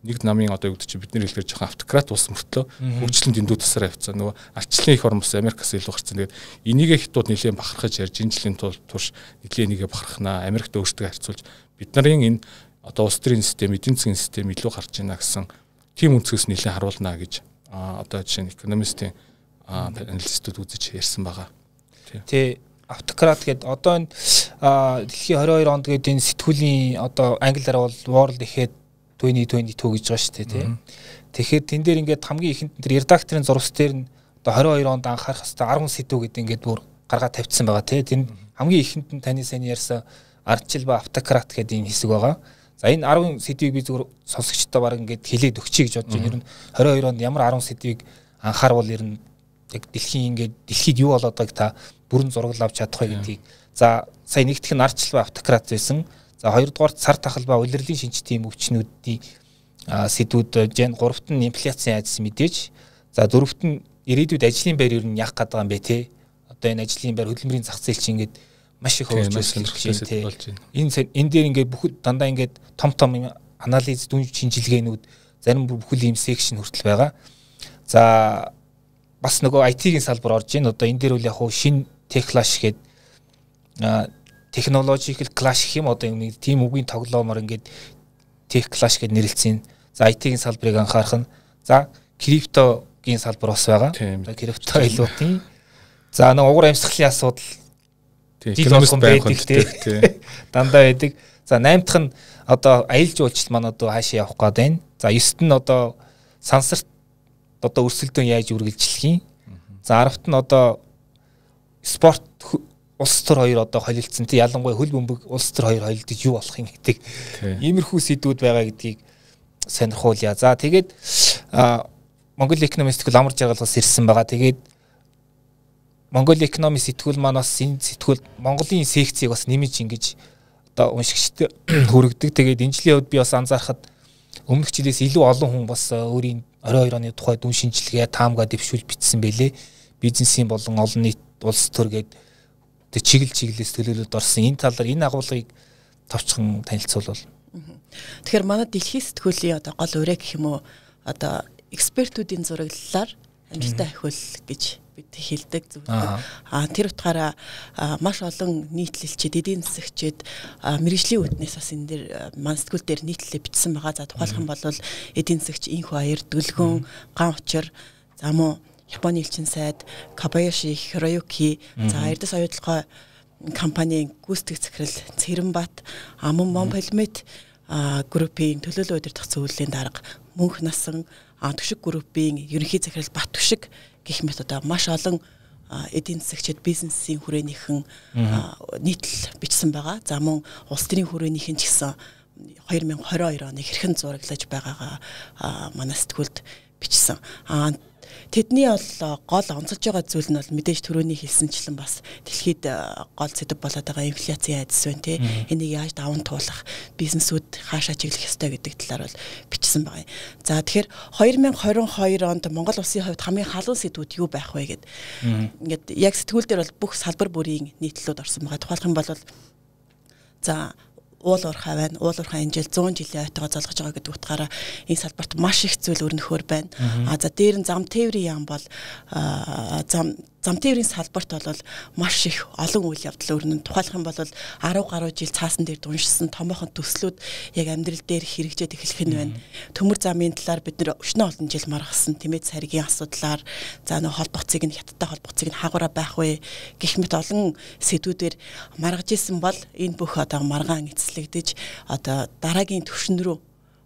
нэг 0.00 0.24
намын 0.24 0.52
одоо 0.52 0.72
юу 0.72 0.76
гэдэг 0.80 0.88
чинь 0.88 1.02
бидний 1.04 1.28
хэлгээр 1.28 1.44
жоохон 1.44 1.68
автократ 1.68 2.08
улс 2.08 2.32
мөртлөө 2.32 2.64
хөгжлөнд 3.04 3.36
дэндүү 3.36 3.58
тасараа 3.60 3.92
явцсан. 3.92 4.16
Нөгөө 4.16 4.34
арчлалын 4.56 4.96
их 4.96 5.04
орн 5.04 5.20
бас 5.20 5.34
Америкаас 5.36 5.76
илүү 5.76 5.92
гарцсан. 5.92 6.16
Тэгээд 6.16 6.36
энийгээ 6.64 6.98
хятад 7.04 7.28
нэлээд 7.28 7.60
бахархаж 7.60 7.94
ярьж 8.00 8.16
энэ 8.24 8.32
жилийн 8.32 8.56
турш 8.56 9.12
нэлээд 9.44 9.66
энийгээ 9.68 9.92
бахархнаа 9.92 10.48
Америкт 10.48 10.72
өөртөө 10.72 11.04
харьцуулж 11.04 11.44
бид 11.76 11.92
нарын 11.92 12.24
энэ 12.24 12.40
одоо 12.80 13.12
улс 13.12 13.20
төрийн 13.20 13.44
систем, 13.44 13.76
эдийн 13.76 13.96
засгийн 13.96 14.16
систем 14.16 14.48
илүү 14.48 14.72
гарч 14.72 15.04
байна 15.04 15.20
гэсэн 15.20 15.44
тийм 15.92 16.16
өнцгөөс 16.16 16.48
нэлээд 16.48 16.74
харуулнаа 16.80 17.20
гэж 17.20 17.44
одоо 17.68 18.24
жишээ 18.24 18.48
нь 18.48 18.52
экономистийн 18.56 19.12
аналистууд 19.68 20.64
үзэж 20.64 20.96
ярьсан 20.96 21.28
байгаа. 21.28 21.52
Тий. 22.24 22.58
Автократ 22.88 23.44
гэдэг 23.44 23.68
одоо 23.68 24.02
энэ 24.02 24.08
дэлхийн 25.06 25.38
22 25.38 25.68
онд 25.70 25.86
гэдэг 25.86 26.10
энэ 26.10 26.26
сэтгүүлийн 26.26 26.98
одоо 26.98 27.38
англиараа 27.38 27.86
бол 27.86 28.00
World 28.08 28.42
ихэд 28.42 28.74
2022 29.20 29.94
гэж 29.94 30.04
байгаа 30.08 30.24
шүү 30.24 30.34
дээ 30.36 30.48
тий. 30.48 30.66
Тэгэхээр 31.36 31.64
тэн 31.68 31.82
дээр 31.84 32.00
ингээд 32.02 32.24
хамгийн 32.24 32.52
ихэнд 32.56 32.72
тэр 32.80 32.92
редакторын 32.98 33.44
зурвас 33.44 33.70
дээр 33.70 33.92
нь 33.92 34.04
одоо 34.42 34.80
22 34.80 34.88
онд 34.88 35.06
анхаарах 35.06 35.44
хэвээр 35.44 35.84
10 35.84 35.94
сэдв 35.94 36.18
гэдэг 36.24 36.40
ингээд 36.40 36.64
бүр 36.64 36.80
гаргаад 37.06 37.34
тавьчихсан 37.36 37.66
байгаа 37.68 37.84
тий. 37.84 38.02
Тэнд 38.02 38.26
хамгийн 38.56 38.80
ихэнд 38.80 39.08
нь 39.12 39.20
таны 39.20 39.44
сайн 39.44 39.68
ярьсан 39.68 40.02
ардчил 40.44 40.84
ба 40.88 40.96
автократ 40.96 41.52
гэдэг 41.52 41.78
энэ 41.84 41.90
хэсэг 41.92 42.10
байгаа. 42.10 42.40
За 42.80 42.88
энэ 42.88 43.04
10 43.04 43.44
сэдвийг 43.44 43.74
би 43.76 43.84
зүгээр 43.84 44.04
сонсогчдоо 44.24 44.80
баг 44.80 44.96
ингээд 44.96 45.22
хилээд 45.28 45.60
өгчий 45.60 45.84
гэж 45.84 46.00
бодож 46.00 46.16
байна. 46.16 46.26
Ер 46.32 46.36
нь 46.40 46.44
22 46.72 47.08
онд 47.12 47.20
ямар 47.20 47.52
10 47.52 47.60
сэдвийг 47.60 48.00
анхаарвал 48.40 48.88
ер 48.88 49.02
нь 49.04 49.20
яг 49.76 49.84
дэлхийн 49.92 50.32
ингээд 50.32 50.52
дэлхийд 50.64 50.98
юу 51.04 51.12
болоод 51.12 51.36
байгааг 51.36 51.52
та 51.52 51.74
бүрэн 52.08 52.32
зураг 52.32 52.56
авч 52.56 52.80
чадах 52.80 53.00
вэ 53.04 53.12
гэдгийг. 53.12 53.40
За 53.74 54.08
сая 54.24 54.44
нэгдэх 54.44 54.72
нь 54.72 54.80
ардчил 54.80 55.20
ба 55.20 55.28
автократ 55.28 55.68
байсан. 55.68 56.08
За 56.40 56.50
хоёрдугаар 56.50 56.92
цар 56.96 57.16
тахал 57.20 57.44
ба 57.44 57.60
улирлын 57.60 58.00
шинжтийн 58.00 58.48
өвчнүүдийн 58.48 59.20
сэдвүүд 59.86 60.72
Жен 60.72 60.96
3-т 60.96 61.36
нь 61.36 61.44
инфляцийн 61.52 62.00
айдас 62.00 62.16
мэдээж. 62.16 62.72
За 63.12 63.28
дөрөвт 63.28 63.60
нь 63.60 63.84
ирээдүйд 64.08 64.48
ажлын 64.48 64.80
байр 64.80 64.96
ер 64.96 65.04
нь 65.04 65.20
гээд 65.20 65.36
байгаа 65.36 65.60
юм 65.60 65.68
бэ 65.68 65.78
те. 65.84 66.08
Одоо 66.48 66.72
энэ 66.72 66.88
ажлын 66.88 67.12
байр 67.12 67.28
хөдөлмөрийн 67.28 67.68
зах 67.68 67.76
зээл 67.76 68.00
чинь 68.00 68.16
ингээд 68.16 68.34
маш 68.80 69.00
их 69.04 69.12
болж 69.12 69.28
байна. 69.28 69.68
Энэ 70.72 70.90
энэ 71.12 71.28
дээр 71.28 71.46
ингээд 71.52 71.68
бүх 71.68 71.84
дандаа 72.00 72.32
ингээд 72.32 72.56
том 72.80 72.92
том 72.96 73.12
анализ 73.60 74.08
дүн 74.08 74.24
шинжилгээнүүд 74.24 75.02
зарим 75.44 75.68
бүхэл 75.68 76.08
ийм 76.08 76.16
секшн 76.16 76.56
хүртэл 76.56 76.88
байгаа. 76.88 77.12
За 77.84 78.52
бас 79.20 79.44
нөгөө 79.44 79.68
IT-ийн 79.76 80.00
салбар 80.00 80.40
орж 80.40 80.56
ийн 80.56 80.72
одоо 80.72 80.88
энэ 80.88 81.00
дээр 81.04 81.20
үл 81.20 81.28
яг 81.28 81.36
хуу 81.36 81.52
шин 81.52 81.84
техлаш 82.08 82.64
гэдэг 82.64 82.80
technological 84.50 85.28
clash 85.34 85.66
гэх 85.66 85.80
юм 85.80 85.88
одоо 85.88 86.10
юм 86.10 86.20
тийм 86.32 86.62
үгийн 86.66 86.86
тоглоомор 86.86 87.38
ингээд 87.38 87.64
tech 88.50 88.66
clash 88.68 88.98
гэж 88.98 89.10
нэрлэлцэн. 89.14 89.62
За 89.94 90.10
IT-ийн 90.10 90.38
салбарыг 90.38 90.76
анхаарах 90.76 91.22
нь. 91.22 91.26
За 91.64 91.88
криптогийн 92.18 93.18
салбар 93.18 93.50
бас 93.54 93.66
байгаа. 93.66 93.92
За 93.94 94.34
крипто 94.34 94.80
илүүтийн. 94.82 95.40
За 96.12 96.34
нэг 96.34 96.44
угар 96.44 96.70
амьсгалын 96.74 97.08
асуудал 97.08 97.46
экономист 98.42 98.98
байх 98.98 99.22
хэрэгтэй. 99.24 100.20
Дандаа 100.52 100.82
байдаг. 100.90 101.14
За 101.46 101.58
8 101.58 101.84
дахь 101.86 102.00
нь 102.00 102.12
одоо 102.46 102.86
аялал 102.88 103.16
жуулчлал 103.16 103.52
маань 103.54 103.70
одоо 103.70 103.90
хаашаа 103.90 104.26
явах 104.26 104.36
гээд 104.38 104.56
байна. 104.56 104.78
За 104.98 105.08
9-т 105.10 105.44
нь 105.44 105.52
одоо 105.52 105.96
сансарт 106.40 106.86
одоо 107.62 107.86
өрсөлдөөн 107.86 108.26
яаж 108.26 108.50
үргэлжлэх 108.50 109.04
юм. 109.04 109.22
За 109.82 110.02
10-т 110.02 110.26
нь 110.26 110.34
одоо 110.34 110.80
спорт 111.82 112.22
улс 113.00 113.22
төр 113.24 113.40
хоёр 113.42 113.64
одоо 113.64 113.80
холилдсон 113.80 114.28
тий 114.28 114.44
ялангуяа 114.44 114.76
хөл 114.76 114.92
бөмбөг 114.92 115.24
улс 115.32 115.48
төр 115.56 115.72
хоёр 115.72 115.88
холилдож 115.88 116.20
юу 116.20 116.36
болох 116.36 116.58
юм 116.60 116.68
гэдэг 116.68 116.96
иймэрхүү 117.64 118.00
сэдвүүд 118.00 118.44
байгаа 118.44 118.68
гэдгийг 118.68 119.00
сонирхуулъя. 119.66 120.34
За 120.36 120.52
тэгээд 120.56 120.92
Монгол 122.36 122.60
экономист 122.60 123.00
сэтгүүл 123.00 123.20
амар 123.20 123.34
жаргалгаас 123.36 123.76
ирсэн 123.80 124.04
байгаа. 124.04 124.24
Тэгээд 124.28 124.58
Монгол 126.12 126.40
экономист 126.44 126.92
сэтгүүл 126.92 127.20
маань 127.20 127.40
бас 127.40 127.52
энэ 127.60 127.80
сэтгүүл 127.80 128.20
Монголын 128.36 128.84
секцийг 128.84 129.32
бас 129.32 129.48
нэмж 129.48 129.80
ингэж 129.80 130.04
одоо 130.76 130.96
уншигчд 130.96 131.48
хүргэдэг. 131.92 132.36
Тэгээд 132.36 132.64
энэ 132.64 132.74
жилийн 132.76 132.96
үед 133.00 133.08
би 133.08 133.20
бас 133.20 133.32
анзаархад 133.32 133.80
өмнөх 134.44 134.72
жилээс 134.72 135.04
илүү 135.08 135.24
олон 135.24 135.50
хүн 135.52 135.66
бас 135.68 135.92
өөрийн 135.92 136.44
22 136.64 136.96
оны 136.96 137.12
тухай 137.12 137.36
дүн 137.36 137.52
шинжилгээ 137.52 138.08
таамгаа 138.12 138.48
дэвшүүл 138.48 138.84
бичсэн 138.84 139.20
байлээ. 139.20 139.52
Бизнесийн 140.00 140.48
болон 140.48 140.80
олон 140.80 141.04
нийт 141.04 141.20
улс 141.44 141.68
төр 141.72 141.88
гэдэг 141.92 142.29
тэг 142.90 143.02
чиглэл 143.06 143.34
чиглэлээс 143.34 143.72
төлөөлөлд 143.74 144.14
орсон 144.14 144.44
энэ 144.50 144.62
талаар 144.66 144.88
энэ 144.90 145.06
агуулгыг 145.06 145.48
товчхон 146.10 146.66
танилцуулбал. 146.66 147.22
Тэгэхээр 148.26 148.46
манай 148.46 148.66
дэлхийн 148.66 149.02
сэтгүүлийн 149.02 149.58
одоо 149.58 149.74
гол 149.78 149.94
өрөө 150.02 150.18
гэх 150.18 150.34
юм 150.38 150.46
уу? 150.46 150.58
Одоо 151.06 151.46
экспертүүдийн 151.70 152.46
зураглалаар 152.46 153.10
амжилттай 153.50 153.86
ахиул 153.86 154.20
гэж 154.46 154.62
бид 154.94 155.10
хэлдэг 155.14 155.64
зүйл. 155.70 155.86
Аа. 155.90 156.66
Тэр 156.70 156.90
утгаараа 156.90 157.34
маш 157.98 158.22
олон 158.22 158.68
нийтлэлчид, 158.70 159.34
эдийн 159.38 159.62
засагчид, 159.62 160.22
мэрэгжлийн 160.62 161.24
үтнээс 161.24 161.54
бас 161.56 161.70
энэ 161.74 161.86
дэр 161.88 162.02
ман 162.38 162.58
сэтгүүл 162.58 162.86
дээр 162.86 163.02
нийтлэлээ 163.06 163.42
бичсэн 163.42 163.74
байгаа. 163.74 163.96
За 163.96 164.06
тухайлх 164.06 164.38
юм 164.38 164.46
бол 164.46 164.62
эдийн 165.14 165.40
засагч 165.40 165.66
Инхүү 165.70 165.98
аяр, 165.98 166.20
Дүлгөн, 166.26 166.86
Ган 167.16 167.34
учир, 167.34 167.72
за 168.20 168.30
мөн 168.34 168.60
Японы 168.92 169.22
элчин 169.22 169.46
сайд 169.46 169.86
Кабаяши 170.16 170.74
Хироюки 170.74 171.60
за 171.76 172.10
Эрдэс 172.10 172.34
оюутлогоо 172.34 172.84
компанийн 173.54 174.12
гүйцэтгэх 174.26 174.60
захирал 174.60 175.16
Цэрэнбат 175.16 175.82
Амон 176.20 176.52
Монполимет 176.52 177.24
группийн 178.10 178.60
төлөөлөл 178.60 178.98
удирдах 178.98 179.26
зөвлөлийн 179.30 179.70
дарга 179.70 180.02
мөнх 180.34 180.60
насан 180.60 181.06
төшиг 181.40 181.80
группийн 181.80 182.36
ерөнхий 182.36 182.82
захирал 182.82 183.08
Бат 183.14 183.30
төшиг 183.32 183.70
гэх 184.04 184.22
мэт 184.22 184.40
одоо 184.42 184.60
маш 184.64 184.88
олон 184.88 185.20
эдийн 185.92 186.20
засагчид 186.20 186.60
бизнесийн 186.62 187.20
хүрээнийхэн 187.22 187.84
нийтлэл 188.82 189.38
бичсэн 189.40 189.70
байгаа. 189.70 190.02
За 190.04 190.18
мөн 190.18 190.42
улс 190.68 190.84
төрийн 190.90 191.06
хүрээнийхэн 191.06 191.56
ч 191.56 191.70
гэсэн 191.70 191.94
2022 192.68 193.46
оны 193.46 193.62
хэрхэн 193.62 193.94
зураглаж 193.94 194.50
байгаагаа 194.50 194.98
манай 195.78 195.94
сэтгүүлд 195.94 196.42
бичсэн. 196.82 197.22
Тэдний 198.28 198.68
бол 198.68 199.16
гол 199.24 199.48
онцолж 199.56 199.80
байгаа 199.80 200.04
зүйл 200.04 200.28
нь 200.28 200.36
бол 200.36 200.52
мэдээж 200.52 200.84
төрөний 200.84 201.16
хэлсэнчлэн 201.16 201.76
бас 201.80 202.04
дэлхийд 202.28 202.68
гол 203.16 203.32
сэдв 203.32 203.56
болоод 203.56 203.86
байгаа 203.88 204.04
инфляцийн 204.12 204.60
айдас 204.60 204.84
байна 204.84 205.00
тий. 205.00 205.16
Энийг 205.48 205.72
яаж 205.72 205.92
даван 205.96 206.20
туулах, 206.20 206.68
бизнесүүд 207.00 207.48
хаашаа 207.72 207.96
чиглэх 207.96 208.28
ёстой 208.28 208.52
гэдэг 208.54 208.76
талаар 208.76 209.08
бол 209.08 209.16
бичсэн 209.48 209.82
байгаа 209.88 210.04
юм. 210.04 210.10
За 210.44 210.60
тэгэхээр 210.60 210.88
2022 211.16 212.28
онд 212.28 212.44
Монгол 212.52 212.78
улсын 212.78 213.02
хувьд 213.08 213.24
хамгийн 213.24 213.48
халуун 213.48 213.80
сэдвүүд 213.80 214.20
юу 214.20 214.28
байх 214.28 214.52
вэ 214.52 214.76
гэд. 214.76 214.82
Ингээд 215.64 215.84
яг 215.96 216.14
сэтгүүл 216.14 216.46
дээр 216.46 216.62
бол 216.62 216.78
бүх 216.86 216.92
салбар 216.94 217.32
бүрийн 217.32 217.72
нийтлэлүүд 217.80 218.20
орсон 218.20 218.44
байгаа. 218.44 218.60
Тухайлх 218.60 218.86
юм 218.86 218.94
бол 218.94 219.08
за 220.40 220.72
уул 221.20 221.42
уурхай 221.44 221.76
байна. 221.76 221.98
Уул 222.00 222.16
уурхай 222.16 222.44
энэ 222.44 222.54
жил 222.56 222.68
100 222.68 222.96
жилийн 222.96 223.24
ойтойгоо 223.28 223.50
залгаж 223.52 223.78
байгаа 223.78 223.96
гэдэг 223.96 224.14
утгаараа 224.16 224.48
энэ 224.88 225.00
салбарт 225.00 225.34
маш 225.36 225.64
их 225.64 225.76
зүйл 225.76 226.06
өрнөхөр 226.08 226.44
байна. 226.48 226.68
А 227.08 227.20
за 227.20 227.28
дээр 227.28 227.60
нь 227.60 227.68
зам 227.68 227.84
тээврийн 227.84 228.40
яам 228.40 228.44
бол 228.48 228.62
зам 229.10 230.16
зам 230.40 230.56
тээврийн 230.56 230.88
салбарт 230.88 231.36
бол 231.36 231.60
маш 231.96 232.26
их 232.26 232.48
олон 232.56 232.84
үйл 232.88 233.04
явдал 233.04 233.36
өрнөн. 233.36 233.60
Тухайлх 233.60 233.92
юм 233.92 234.04
бол 234.04 234.16
10 234.16 234.32
гаруй 234.62 235.12
жил 235.12 235.28
цаасан 235.28 235.68
дээр 235.68 235.80
дуншсан 235.84 236.32
томоохон 236.32 236.72
төслүүд 236.72 237.20
яг 237.60 237.68
амьдрал 237.68 238.00
дээр 238.00 238.24
хэрэгжээд 238.24 238.72
эхлэх 238.72 239.00
нь 239.04 239.16
байна. 239.16 239.36
Төмөр 239.76 240.00
замын 240.00 240.32
талаар 240.32 240.64
бид 240.64 240.80
нэр 240.80 240.96
өчнө 240.96 241.28
олон 241.28 241.46
жил 241.52 241.68
маргасан 241.68 242.16
тэмээд 242.16 242.48
царгийн 242.48 242.88
асуудлаар 242.88 243.44
за 243.84 244.00
нөх 244.00 244.16
холбогцыг 244.16 244.64
нь 244.64 244.72
хятадтай 244.72 245.08
холбогцыг 245.12 245.48
нь 245.52 245.58
хаагаараа 245.60 245.92
байх 245.92 246.16
вэ 246.16 246.40
гэх 246.80 246.96
мэт 246.96 247.12
олон 247.12 247.52
сэдвүүдээр 247.84 248.34
маргаж 248.80 249.12
исэн 249.12 249.44
бол 249.44 249.56
энэ 249.76 250.00
бүх 250.00 250.16
одоо 250.16 250.40
маргаан 250.40 250.88
эцэслэгдэж 250.88 251.52
одоо 251.84 252.32
дараагийн 252.40 252.88
түвшин 252.88 253.20
рүү 253.20 253.36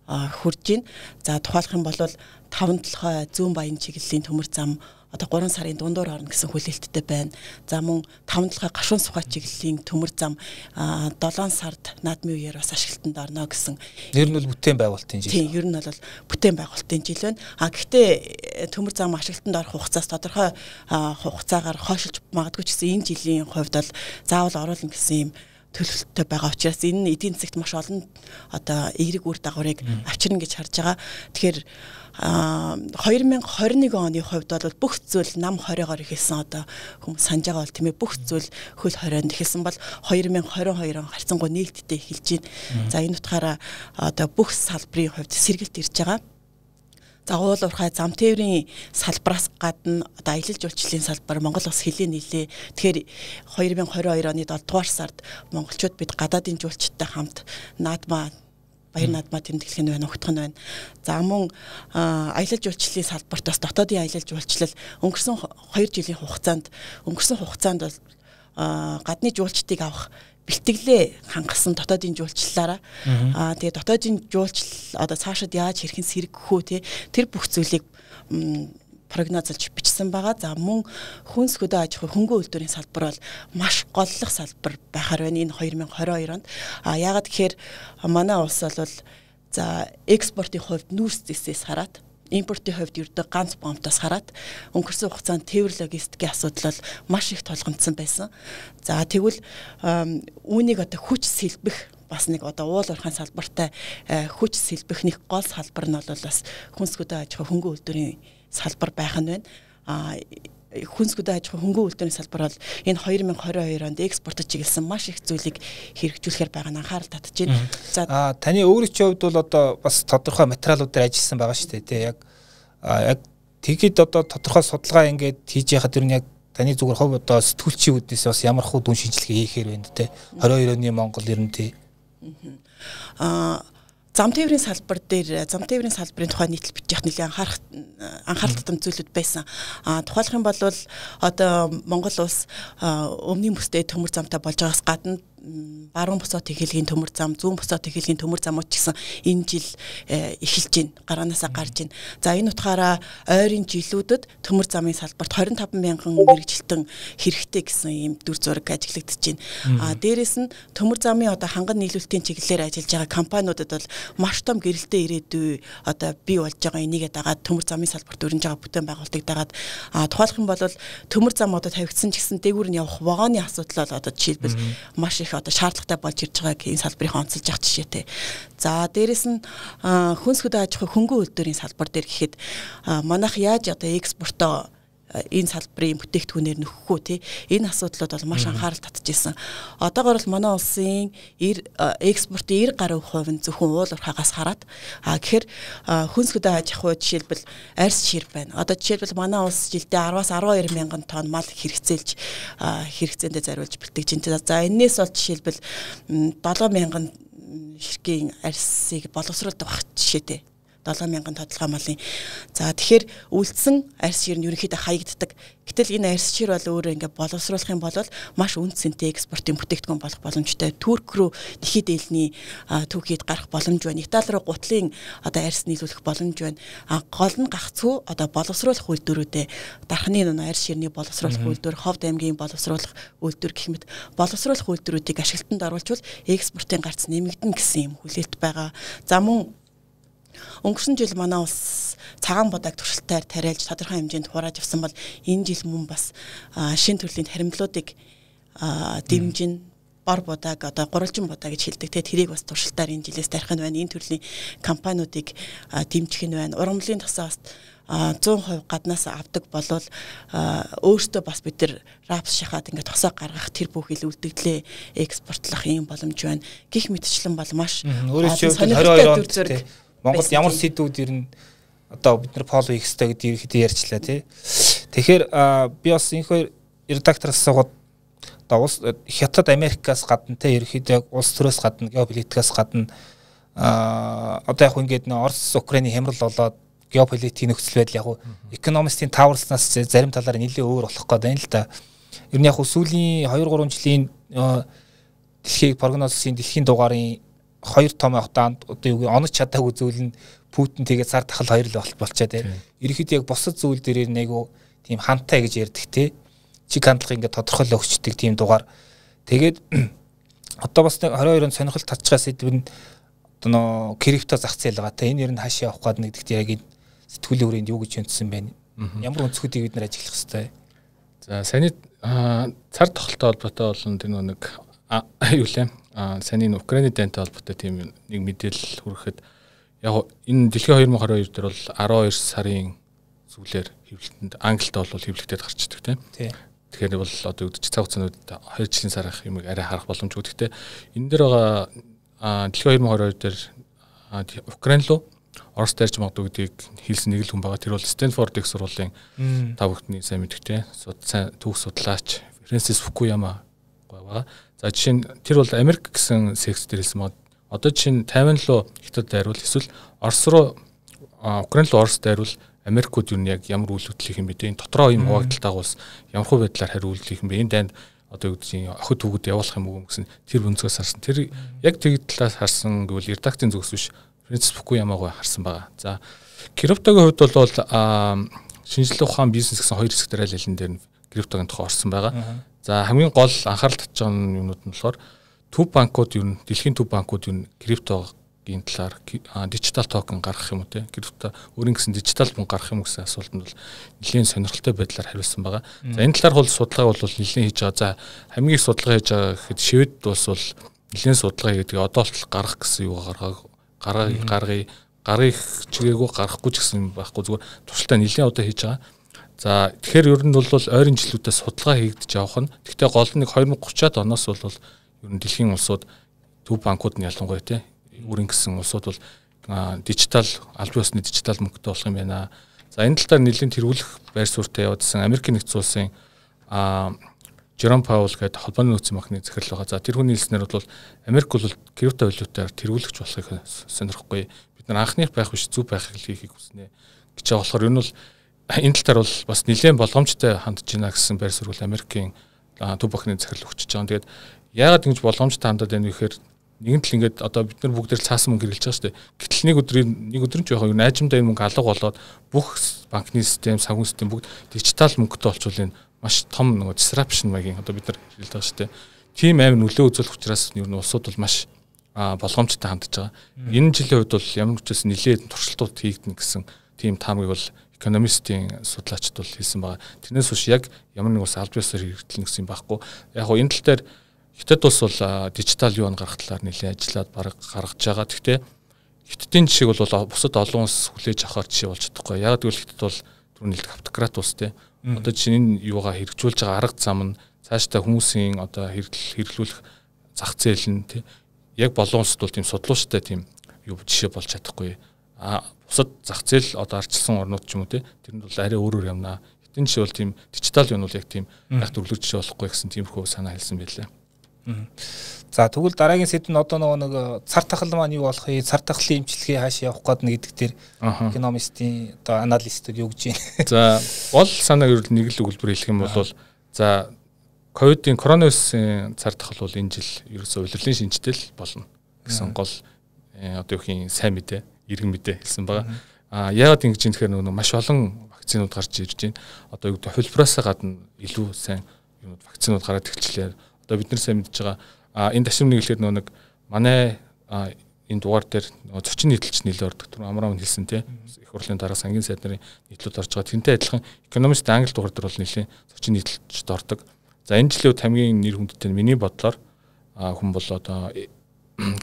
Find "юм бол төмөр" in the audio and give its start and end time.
170.41-171.35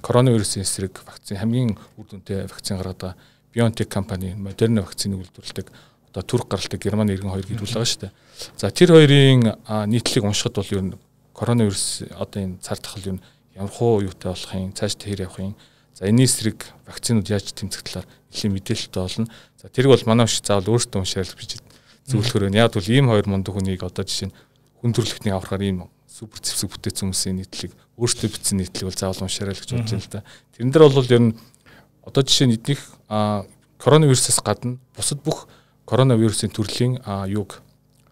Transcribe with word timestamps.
коронавирусын 0.02 0.64
эсрэг 0.64 1.00
вакцин 1.06 1.38
хамгийн 1.38 1.78
үр 1.98 2.08
дүнтэй 2.10 2.48
вакцин 2.48 2.78
гаргадаг 2.78 3.16
BioNTech 3.56 3.88
компани 3.88 4.36
Moderna 4.36 4.82
вакциныг 4.84 5.24
үйлдвэрлэдэг 5.24 5.72
одоо 6.12 6.24
Турк 6.24 6.48
гаралтай 6.48 6.80
Германы 6.80 7.16
иргэн 7.16 7.32
хоёр 7.32 7.48
гэдүүл 7.48 7.72
байгаа 7.72 7.88
шүү 7.88 8.02
дээ. 8.04 8.14
За 8.58 8.72
тэр 8.72 8.92
хоёрын 8.96 9.56
нийтлэлийг 9.88 10.28
уншихад 10.28 10.56
бол 10.60 10.72
ер 10.72 10.84
нь 10.84 10.94
коронавирус 11.32 12.04
одоо 12.16 12.40
энэ 12.44 12.60
цар 12.60 12.80
тахал 12.80 13.16
юу 13.16 13.20
ямар 13.56 13.72
хуу 13.72 14.04
юутай 14.04 14.32
болох 14.32 14.56
юм 14.56 14.74
цааш 14.76 14.96
тэр 14.96 15.24
явах 15.24 15.40
юм. 15.40 15.56
За 15.96 16.08
энэний 16.08 16.28
эсрэг 16.28 16.68
вакцинууд 16.88 17.28
яаж 17.32 17.52
тэмцэх 17.56 17.84
талаар 17.84 18.08
нэлийн 18.32 18.56
мэдээлэлтэй 18.56 19.02
болно 19.04 19.28
за 19.60 19.68
тэрг 19.72 19.88
бол 19.88 20.04
манай 20.08 20.28
шиг 20.28 20.44
заавал 20.48 20.76
өөртөө 20.76 21.00
уншаал 21.00 21.36
бич 21.40 21.60
зөвлөхөр 22.08 22.52
байна. 22.52 22.68
Яг 22.68 22.76
бол 22.76 22.88
ийм 22.92 23.08
хоёр 23.08 23.28
мундаг 23.28 23.56
хүнийг 23.56 23.84
одоо 23.84 24.04
жишээ 24.04 24.32
нь 24.32 24.36
хүндрэлтний 24.84 25.32
аврахаар 25.32 25.64
ийм 25.64 25.88
супер 26.22 26.38
зэвсэг 26.46 26.70
бүтээсэн 26.70 27.10
хүмүүсийн 27.10 27.38
нийтлэг 27.42 27.72
өөртөө 27.98 28.30
бичсэн 28.30 28.62
нийтлэг 28.62 28.86
бол 28.86 29.00
заавал 29.02 29.26
уншаарай 29.26 29.58
л 29.58 29.62
гэж 29.66 29.70
бодож 29.74 29.90
байна 29.90 30.06
л 30.06 30.14
да 30.14 30.22
тэрэн 30.54 30.70
дээр 30.70 30.86
бол 30.86 31.10
ер 31.10 31.24
нь 31.26 31.34
одоо 32.06 32.22
жишээ 32.22 32.48
нь 32.48 32.56
эднийх 32.62 32.82
коронавирусээс 33.82 34.46
гадна 34.46 34.78
бусад 34.94 35.26
бүх 35.26 35.50
коронавирусын 35.90 36.54
төрлийн 36.54 37.02
юг 37.34 37.66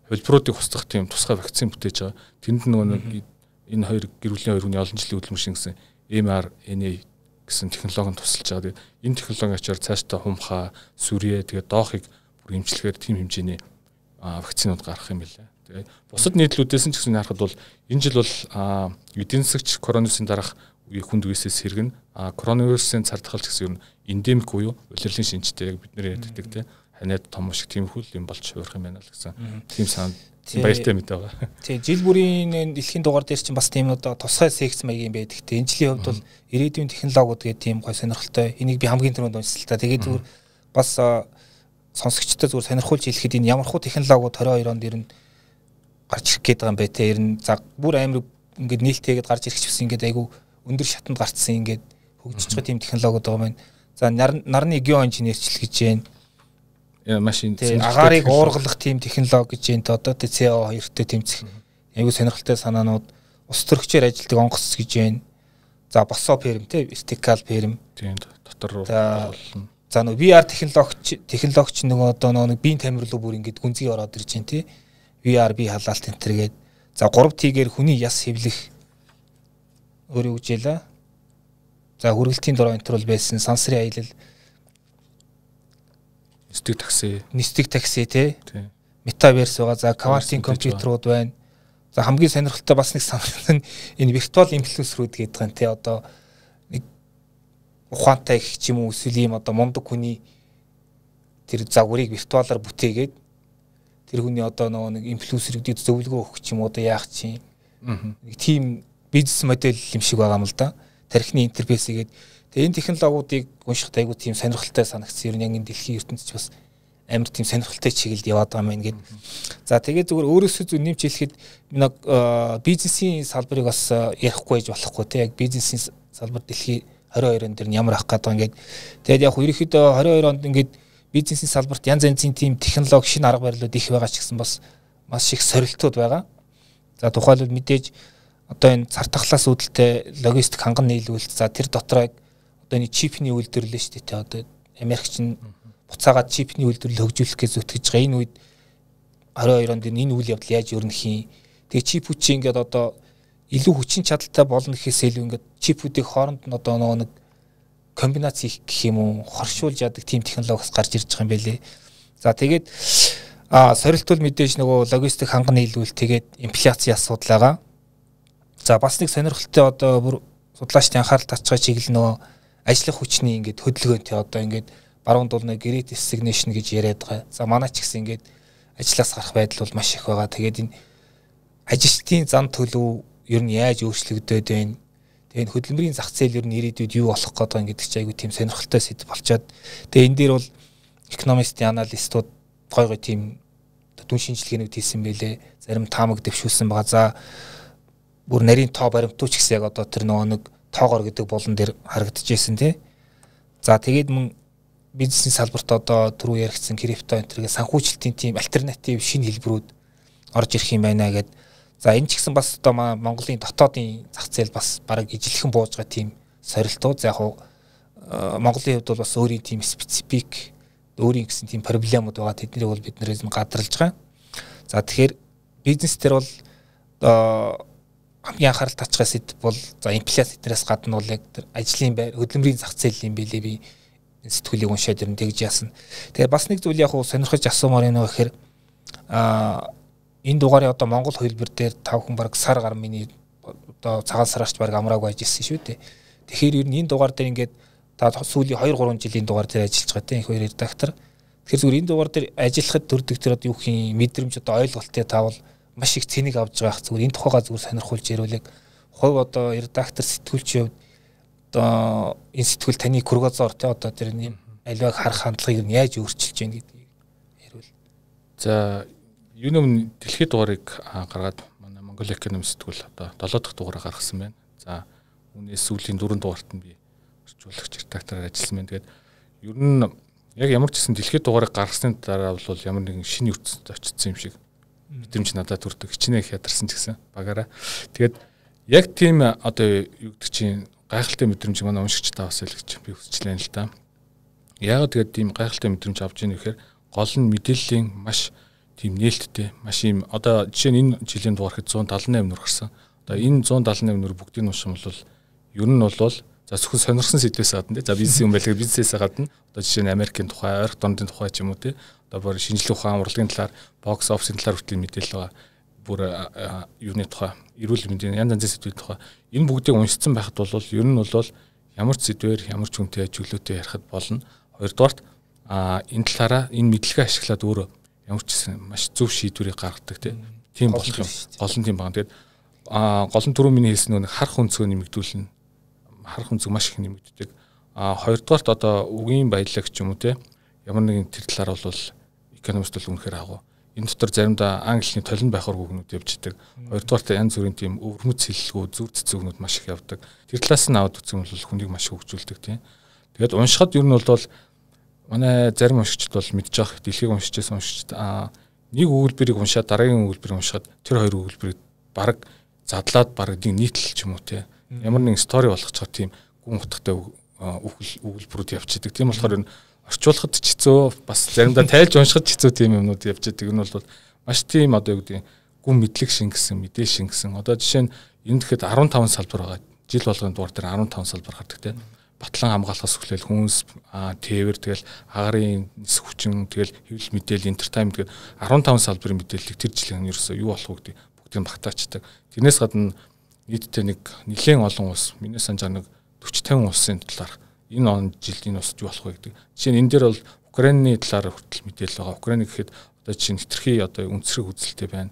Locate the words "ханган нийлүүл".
165.33-165.97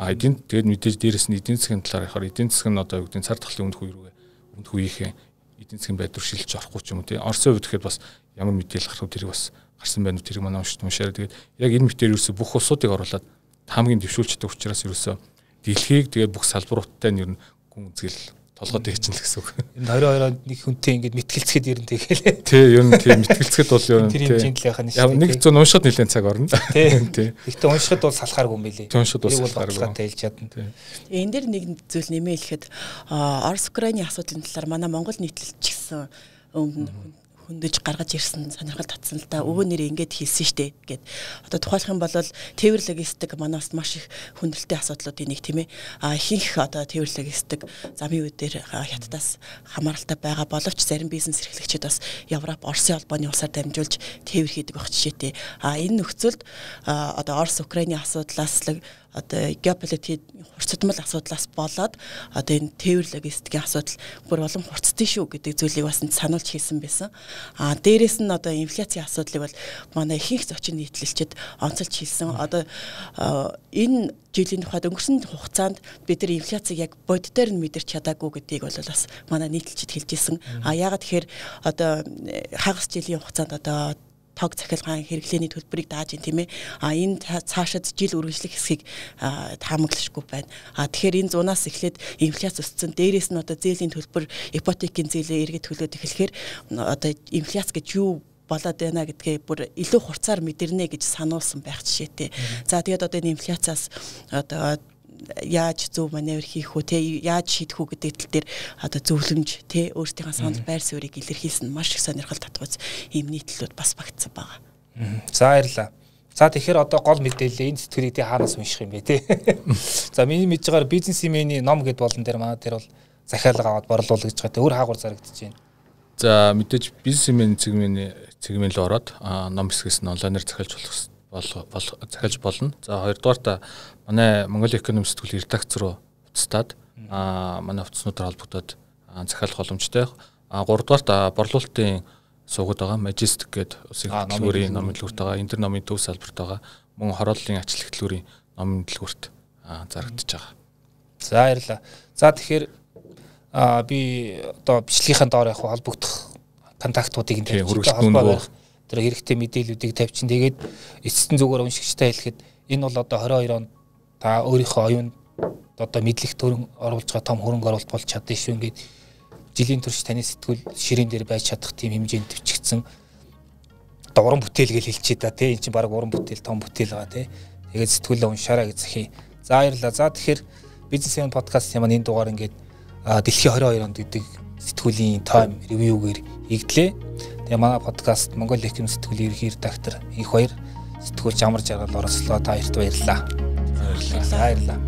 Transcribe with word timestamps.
А 0.00 0.10
эдийн 0.10 0.40
тэгээд 0.40 0.66
мэдээж 0.66 0.96
дээрэс 0.96 1.26
нь 1.28 1.38
эдийн 1.38 1.60
засгийн 1.60 1.84
талаар 1.84 2.08
яхаар 2.08 2.26
эдийн 2.26 2.48
засаг 2.50 2.72
нь 2.72 2.80
одоо 2.80 3.04
юу 3.04 3.06
гэдэг 3.06 3.22
цар 3.22 3.38
тахлын 3.38 3.68
өмнөх 3.68 3.82
үе 3.84 3.92
рүүгээ 3.92 4.14
өмнөх 4.56 4.72
үеийнхээ 4.72 5.12
эдийн 5.60 5.78
засгийн 5.78 6.00
байдлаар 6.00 6.24
шилжиж 6.24 6.56
орохгүй 6.56 6.80
ч 6.80 6.96
юм 6.96 7.04
уу 7.04 7.06
тийм. 7.06 7.20
Орсын 7.20 7.52
үед 7.52 7.68
гэхэд 7.68 7.84
бас 7.84 8.00
ямар 8.34 8.56
мэдээлэл 8.56 8.88
гарах 8.88 9.12
тэрийг 9.12 9.30
бас 9.30 9.52
гарсан 9.76 10.02
байна 10.04 10.18
уу 10.18 10.24
тэрийг 10.24 10.44
манай 10.44 10.64
уншиж 10.64 10.80
уншаарай. 10.80 11.12
Тэгээд 11.12 11.36
яг 11.60 11.70
энэ 11.76 11.86
мэдээлэл 11.86 12.16
ерөөсө 12.16 12.32
бүх 12.32 12.56
улсуудыг 12.56 12.90
оруулаад 12.90 13.24
хамгийн 13.68 14.00
дэвшүүлждэг 14.00 14.48
учраас 14.48 14.84
ерөөсө 14.88 15.20
дэлхийг 15.60 16.08
тэгээд 16.08 16.32
бүх 16.32 16.48
салбаруудтай 16.48 17.12
нь 17.12 17.36
гүн 17.68 17.92
үзгэл 17.92 18.39
толгойд 18.60 18.92
хийчин 18.92 19.16
л 19.16 19.22
гэсэн 19.24 19.40
үг. 19.40 19.48
Энэ 19.80 19.88
22-оор 19.88 20.24
нэг 20.44 20.58
хүнтэй 20.60 20.92
ингэж 21.00 21.14
мэтгэлцэхэд 21.16 21.66
ер 21.72 21.80
нь 21.80 21.88
тэгээл. 21.88 22.44
Тий, 22.44 22.64
ер 22.76 22.84
нь 22.84 22.92
тий 23.00 23.16
мэтгэлцэхэд 23.16 23.70
бол 23.72 23.86
ер 23.88 24.02
нь 24.04 24.12
тэр 24.12 24.22
хэмжээнд 24.28 24.58
л 24.60 24.68
яхаа 24.68 24.84
нэг. 24.84 24.94
Нэг 25.16 25.32
зүүн 25.40 25.60
уншихад 25.64 25.84
нэлээд 25.88 26.12
цаг 26.12 26.24
орно. 26.28 26.52
Тий. 26.76 27.32
Гэхдээ 27.48 27.72
уншихад 27.72 28.04
бол 28.04 28.12
салахааргүй 28.20 28.56
юм 28.60 28.64
билий. 28.68 28.88
Уншихад 28.92 29.24
бол 29.24 29.32
салахааргүй. 29.32 29.96
Тайлж 29.96 30.16
чадна. 30.20 30.68
Энэ 31.08 31.32
дээр 31.32 31.46
нэг 31.48 31.64
зүйл 31.88 32.12
нэмээ 32.12 32.36
хэлэхэд 32.36 32.64
Орос 33.08 33.72
Украины 33.72 34.04
асуудлын 34.04 34.44
талаар 34.44 34.68
манай 34.68 34.92
Монгол 34.92 35.16
нийтлэлч 35.16 35.56
гэсэн 35.64 36.12
өмнө 36.52 36.92
хөндөж 37.50 37.82
гаргаж 37.82 38.14
ирсэн 38.14 38.54
сонирхол 38.54 38.86
татсан 38.86 39.18
л 39.18 39.26
да. 39.26 39.42
Өвөө 39.42 39.66
нэр 39.66 39.90
ингэж 39.90 40.22
хийсэн 40.22 40.46
штэ 40.46 40.70
гэд. 40.86 41.02
Одоо 41.50 41.58
тухайлах 41.58 41.90
юм 41.90 41.98
бол 41.98 42.14
тээвэр 42.14 42.82
логистик 42.86 43.34
манаас 43.34 43.74
маш 43.74 43.98
их 43.98 44.06
хүндрэлтэй 44.38 44.78
асуудлуудын 44.78 45.34
нэг 45.34 45.42
тийм 45.42 45.66
ээ. 45.66 45.68
А 45.98 46.14
ихэнх 46.14 46.62
одоо 46.62 46.86
тээвэр 46.86 47.10
логистик 47.10 47.66
замын 47.98 48.30
үе 48.30 48.30
дээр 48.30 48.62
хятадаас 48.62 49.42
хамааралтай 49.66 50.14
байгаа 50.14 50.46
боловч 50.46 50.78
зарим 50.78 51.10
бизнес 51.10 51.42
эрхлэгчид 51.42 51.82
бас 51.82 51.98
Европ 52.30 52.62
Оросын 52.62 53.02
холбооны 53.02 53.26
улсаар 53.26 53.50
дамжуулж 53.50 53.98
тээвэр 54.30 54.54
хийдэг 54.54 54.74
байх 54.78 54.86
жишээтэй. 54.86 55.34
А 55.58 55.74
энэ 55.74 56.06
нөхцөлд 56.06 56.46
одоо 56.86 57.34
Орос 57.42 57.58
Украины 57.58 57.98
асуудлаас 57.98 58.62
л 58.70 58.78
одоо 59.12 59.54
геополитикийн 59.58 60.22
хурцдмал 60.54 60.98
асуудлаас 60.98 61.48
болоод 61.56 61.98
одоо 62.34 62.54
энэ 62.56 62.70
тээвэр 62.78 63.08
логистикийн 63.18 63.64
асуудал 63.66 63.98
бүр 64.30 64.46
улам 64.46 64.62
хурцдээ 64.62 65.08
шүү 65.18 65.26
гэдэг 65.26 65.58
зүйлийг 65.58 65.86
бас 65.86 65.98
сануулж 66.00 66.46
хийсэн 66.46 66.78
байсан. 66.78 67.10
А 67.58 67.74
дээрэс 67.74 68.22
нь 68.22 68.30
одоо 68.30 68.54
инфляцийн 68.54 69.04
асуудлыг 69.04 69.50
бол 69.50 69.56
манай 69.98 70.22
ихэнх 70.22 70.46
зочин 70.46 70.78
нийтлэлчид 70.78 71.34
онцолж 71.58 71.90
хэлсэн. 71.90 72.38
Одоо 72.38 72.62
энэ 73.74 74.14
жилийн 74.30 74.62
тухайд 74.62 74.86
өнгөрсөн 74.86 75.26
хугацаанд 75.26 75.82
бид 76.06 76.22
нар 76.22 76.32
инфляцийг 76.38 76.78
яг 76.78 76.92
боддоор 77.10 77.50
нь 77.50 77.58
мэдэрч 77.58 77.98
чадаагүй 77.98 78.30
гэдгийг 78.38 78.62
бол 78.62 78.78
бас 78.78 79.10
манай 79.26 79.50
нийтлэлчид 79.50 79.90
хэлж 79.90 80.10
ирсэн. 80.14 80.36
А 80.62 80.70
яагаад 80.70 81.02
тэгэхээр 81.02 81.26
одоо 81.66 82.06
хагас 82.54 82.86
жилийн 82.86 83.18
хугацаанд 83.18 83.58
одоо 83.58 83.98
тог 84.40 84.56
цахилгаан 84.56 85.04
хэрэглээний 85.04 85.52
төлбөрийг 85.52 85.92
дааж 85.92 86.16
ин 86.16 86.24
тийм 86.24 86.40
ээ. 86.40 86.48
А 86.80 86.96
энэ 86.96 87.20
цаашид 87.44 87.92
жил 87.92 88.16
үргэлжлэх 88.16 88.56
хэсгийг 88.56 88.88
таамаглашгүй 89.20 90.24
байна. 90.24 90.48
А 90.72 90.88
тэгэхээр 90.88 91.28
энэ 91.28 91.32
зунаас 91.36 91.68
эхлээд 91.68 92.00
инфляц 92.24 92.56
өссөн. 92.56 92.96
Дээрээс 92.96 93.28
нь 93.28 93.36
одоо 93.36 93.56
зээлийн 93.60 93.92
төлбөр, 93.92 94.24
ипотекийн 94.56 95.12
зээлээ 95.12 95.44
эргээд 95.44 95.68
төлөөд 95.68 95.92
эхлэхээр 96.00 96.32
одоо 96.72 97.12
инфляц 97.28 97.68
гэж 97.68 97.86
юу 98.00 98.24
болоод 98.50 98.78
байна 98.82 99.06
гэдгээ 99.06 99.46
бүр 99.46 99.70
илүү 99.78 100.00
хурцаар 100.02 100.42
мэдэрнэ 100.42 100.90
гэж 100.90 101.06
сануулсан 101.06 101.62
байх 101.62 101.86
жишээтэй. 101.86 102.34
За 102.66 102.82
тэгээд 102.82 103.06
одоо 103.06 103.18
энэ 103.22 103.38
инфляциас 103.38 103.92
одоо 104.34 104.80
яаж 105.42 105.90
зөв 105.90 106.12
маневр 106.12 106.44
хийх 106.44 106.76
үү 106.76 106.84
те 106.84 106.98
яаж 107.00 107.48
шийдэх 107.48 107.80
үү 107.80 107.88
гэдэг 107.94 108.14
тал 108.16 108.30
дээр 108.30 108.46
одоо 108.82 109.00
зөвлөмж 109.00 109.50
те 109.68 109.90
өөрсдийнхээ 109.92 110.36
санал 110.40 110.62
байр 110.66 110.82
суурийг 110.82 111.18
илэрхийлсэн 111.18 111.70
маш 111.72 111.94
их 111.94 112.02
сонирхол 112.02 112.38
татгууц 112.38 112.78
ийм 113.12 113.28
нийтлүүд 113.30 113.74
бас 113.74 113.94
багтсан 113.94 114.32
байгаа. 114.34 114.58
За 115.32 115.44
баярлалаа. 115.54 115.88
За 116.34 116.48
тэгэхээр 116.48 116.78
одоо 116.80 117.00
гол 117.04 117.20
мэдээлэл 117.20 117.74
энэ 117.74 117.82
сэтгэлийг 117.84 118.14
тий 118.16 118.24
хаанаас 118.24 118.56
унших 118.56 118.86
юм 118.86 118.96
бэ 118.96 119.00
те. 119.04 119.20
За 120.16 120.24
миний 120.24 120.46
мэдж 120.46 120.70
байгаагаар 120.70 120.88
бизнесмений 120.88 121.60
ном 121.60 121.84
гэд 121.84 122.00
болон 122.00 122.24
дээр 122.24 122.38
манай 122.38 122.56
дээр 122.56 122.80
бол 122.80 122.88
захиалга 123.26 123.68
аваад 123.76 123.86
борлуул 123.90 124.24
гэж 124.24 124.38
байгаа. 124.40 124.62
Өөр 124.62 124.74
хаагур 124.74 124.98
зарагдаж 124.98 125.36
байна. 125.36 125.58
За 126.16 126.52
мэдээж 126.56 126.92
бизнесмен 127.04 127.56
цэгмийн 127.60 128.14
цэгмийн 128.40 128.72
л 128.72 128.84
ороод 128.84 129.12
ном 129.20 129.68
хэсгээс 129.68 130.00
нь 130.00 130.08
онлайнаар 130.08 130.44
захиалж 130.46 130.72
болох 131.30 131.66
болох 131.68 131.98
захиалж 132.08 132.36
болно. 132.40 132.72
За 132.84 133.04
хоёрдугаар 133.04 133.60
манай 134.10 134.46
Монгол 134.50 134.74
эконом 134.74 135.06
сэтгүүл 135.06 135.38
редакц 135.38 135.78
руу 135.78 135.94
уцтаад 136.34 136.74
аа 137.10 137.62
манай 137.62 137.86
утаснуудаар 137.86 138.34
холбогдоод 138.34 138.74
захиалах 139.30 139.56
боломжтой. 139.62 140.06
А 140.50 140.64
гуравдугаар 140.66 141.30
борлуулалтын 141.30 142.02
суугаад 142.46 142.82
байгаа. 142.82 142.98
Majestic 142.98 143.54
гэдэг 143.54 143.78
улсын 143.86 144.10
хөтөлбөрийн 144.10 144.74
номын 144.74 144.98
дэлгүүрт 144.98 145.14
байгаа. 145.14 145.38
Интер 145.38 145.62
номын 145.62 145.86
төв 145.86 146.02
салбарт 146.02 146.34
байгаа. 146.34 146.58
Мөн 146.98 147.14
хорооллын 147.14 147.62
ачлах 147.62 147.94
дэлгүүрийн 147.94 148.26
номын 148.58 148.82
дэлгүүрт 148.82 149.30
зарагдаж 149.94 150.26
байгаа. 150.26 150.52
За 151.22 151.34
баярлалаа. 151.46 151.80
За 152.18 152.32
тэгэхээр 152.34 152.64
би 153.86 154.00
одоо 154.42 154.82
бичлэгийнхаа 154.82 155.30
доор 155.30 155.54
яг 155.54 155.62
холбогдох 155.62 156.34
контактуудыг 156.82 157.46
энэ 157.46 157.62
байх 157.62 158.50
тэр 158.90 159.06
хэрэгтэй 159.06 159.36
мэдээллүүдийг 159.38 159.94
тавьчин. 159.94 160.26
Тэгээд 160.26 160.58
эцэстэн 161.06 161.38
зүгээр 161.38 161.62
уншигчтай 161.62 162.10
хэлэхэд 162.10 162.38
энэ 162.74 162.82
бол 162.90 162.98
одоо 162.98 163.18
22 163.22 163.54
онд 163.54 163.70
та 164.20 164.44
өөрийнхөө 164.44 164.84
оюунд 164.86 165.12
одоо 165.80 166.02
мэдлэг 166.04 166.36
төрөн 166.36 166.68
оруулж 166.76 167.08
байгаа 167.08 167.24
том 167.24 167.40
хөрөнгө 167.40 167.68
оруулалт 167.72 167.90
болж 167.90 168.04
чадсан 168.04 168.36
шүү. 168.36 168.54
Ингээд 168.60 168.78
жилийн 169.56 169.80
турш 169.80 170.04
таны 170.04 170.22
сэтгүүл 170.22 170.60
ширээн 170.76 171.08
дээр 171.08 171.24
байж 171.24 171.48
чадах 171.50 171.72
тийм 171.72 171.96
хэмжээнд 171.96 172.28
төвчгдсэн 172.28 172.84
одоо 174.12 174.22
уран 174.28 174.44
бүтээл 174.44 174.76
гэж 174.76 174.84
хэлчихээ 174.92 175.18
да 175.24 175.30
тий 175.32 175.56
эн 175.56 175.62
чинь 175.64 175.72
баг 175.72 175.88
уран 175.88 176.12
бүтээл 176.12 176.44
том 176.44 176.60
бүтээл 176.60 176.92
байгаа 176.92 177.08
тий 177.08 177.26
тэгээд 177.72 177.90
сэтгүүлээ 177.96 178.28
уншаарай 178.28 178.66
гэж 178.68 178.78
захий 178.78 179.06
за 179.40 179.56
баярлалаа. 179.56 179.90
За 179.90 180.10
тэгэхээр 180.12 180.40
бизнес 180.90 181.18
эн 181.18 181.32
подкаст 181.32 181.74
юм 181.74 181.88
энэ 181.88 182.04
дугаар 182.04 182.28
ингээд 182.28 182.54
дэлхийн 183.24 183.56
22 183.56 183.80
онд 183.80 183.96
гэдэг 183.96 184.24
сэтгүүлийн 184.60 185.24
тайм 185.24 185.56
ревюгээр 185.70 186.18
игдлээ 186.52 186.90
тэгээ 187.48 187.56
манай 187.56 187.80
подкаст 187.80 188.36
Монгол 188.36 188.60
Эким 188.60 188.84
сэтгүүлийн 188.84 189.32
ерхий 189.32 189.50
редактор 189.50 189.96
их 190.12 190.28
баяр 190.28 190.52
сэтгүүлч 191.00 191.40
амар 191.42 191.64
жаргал 191.64 192.04
оролцлоо 192.04 192.38
та 192.44 192.52
баярт 192.52 192.76
баярлалаа 192.76 193.49
баярлалаа 193.80 194.38
баярлалаа 194.40 194.80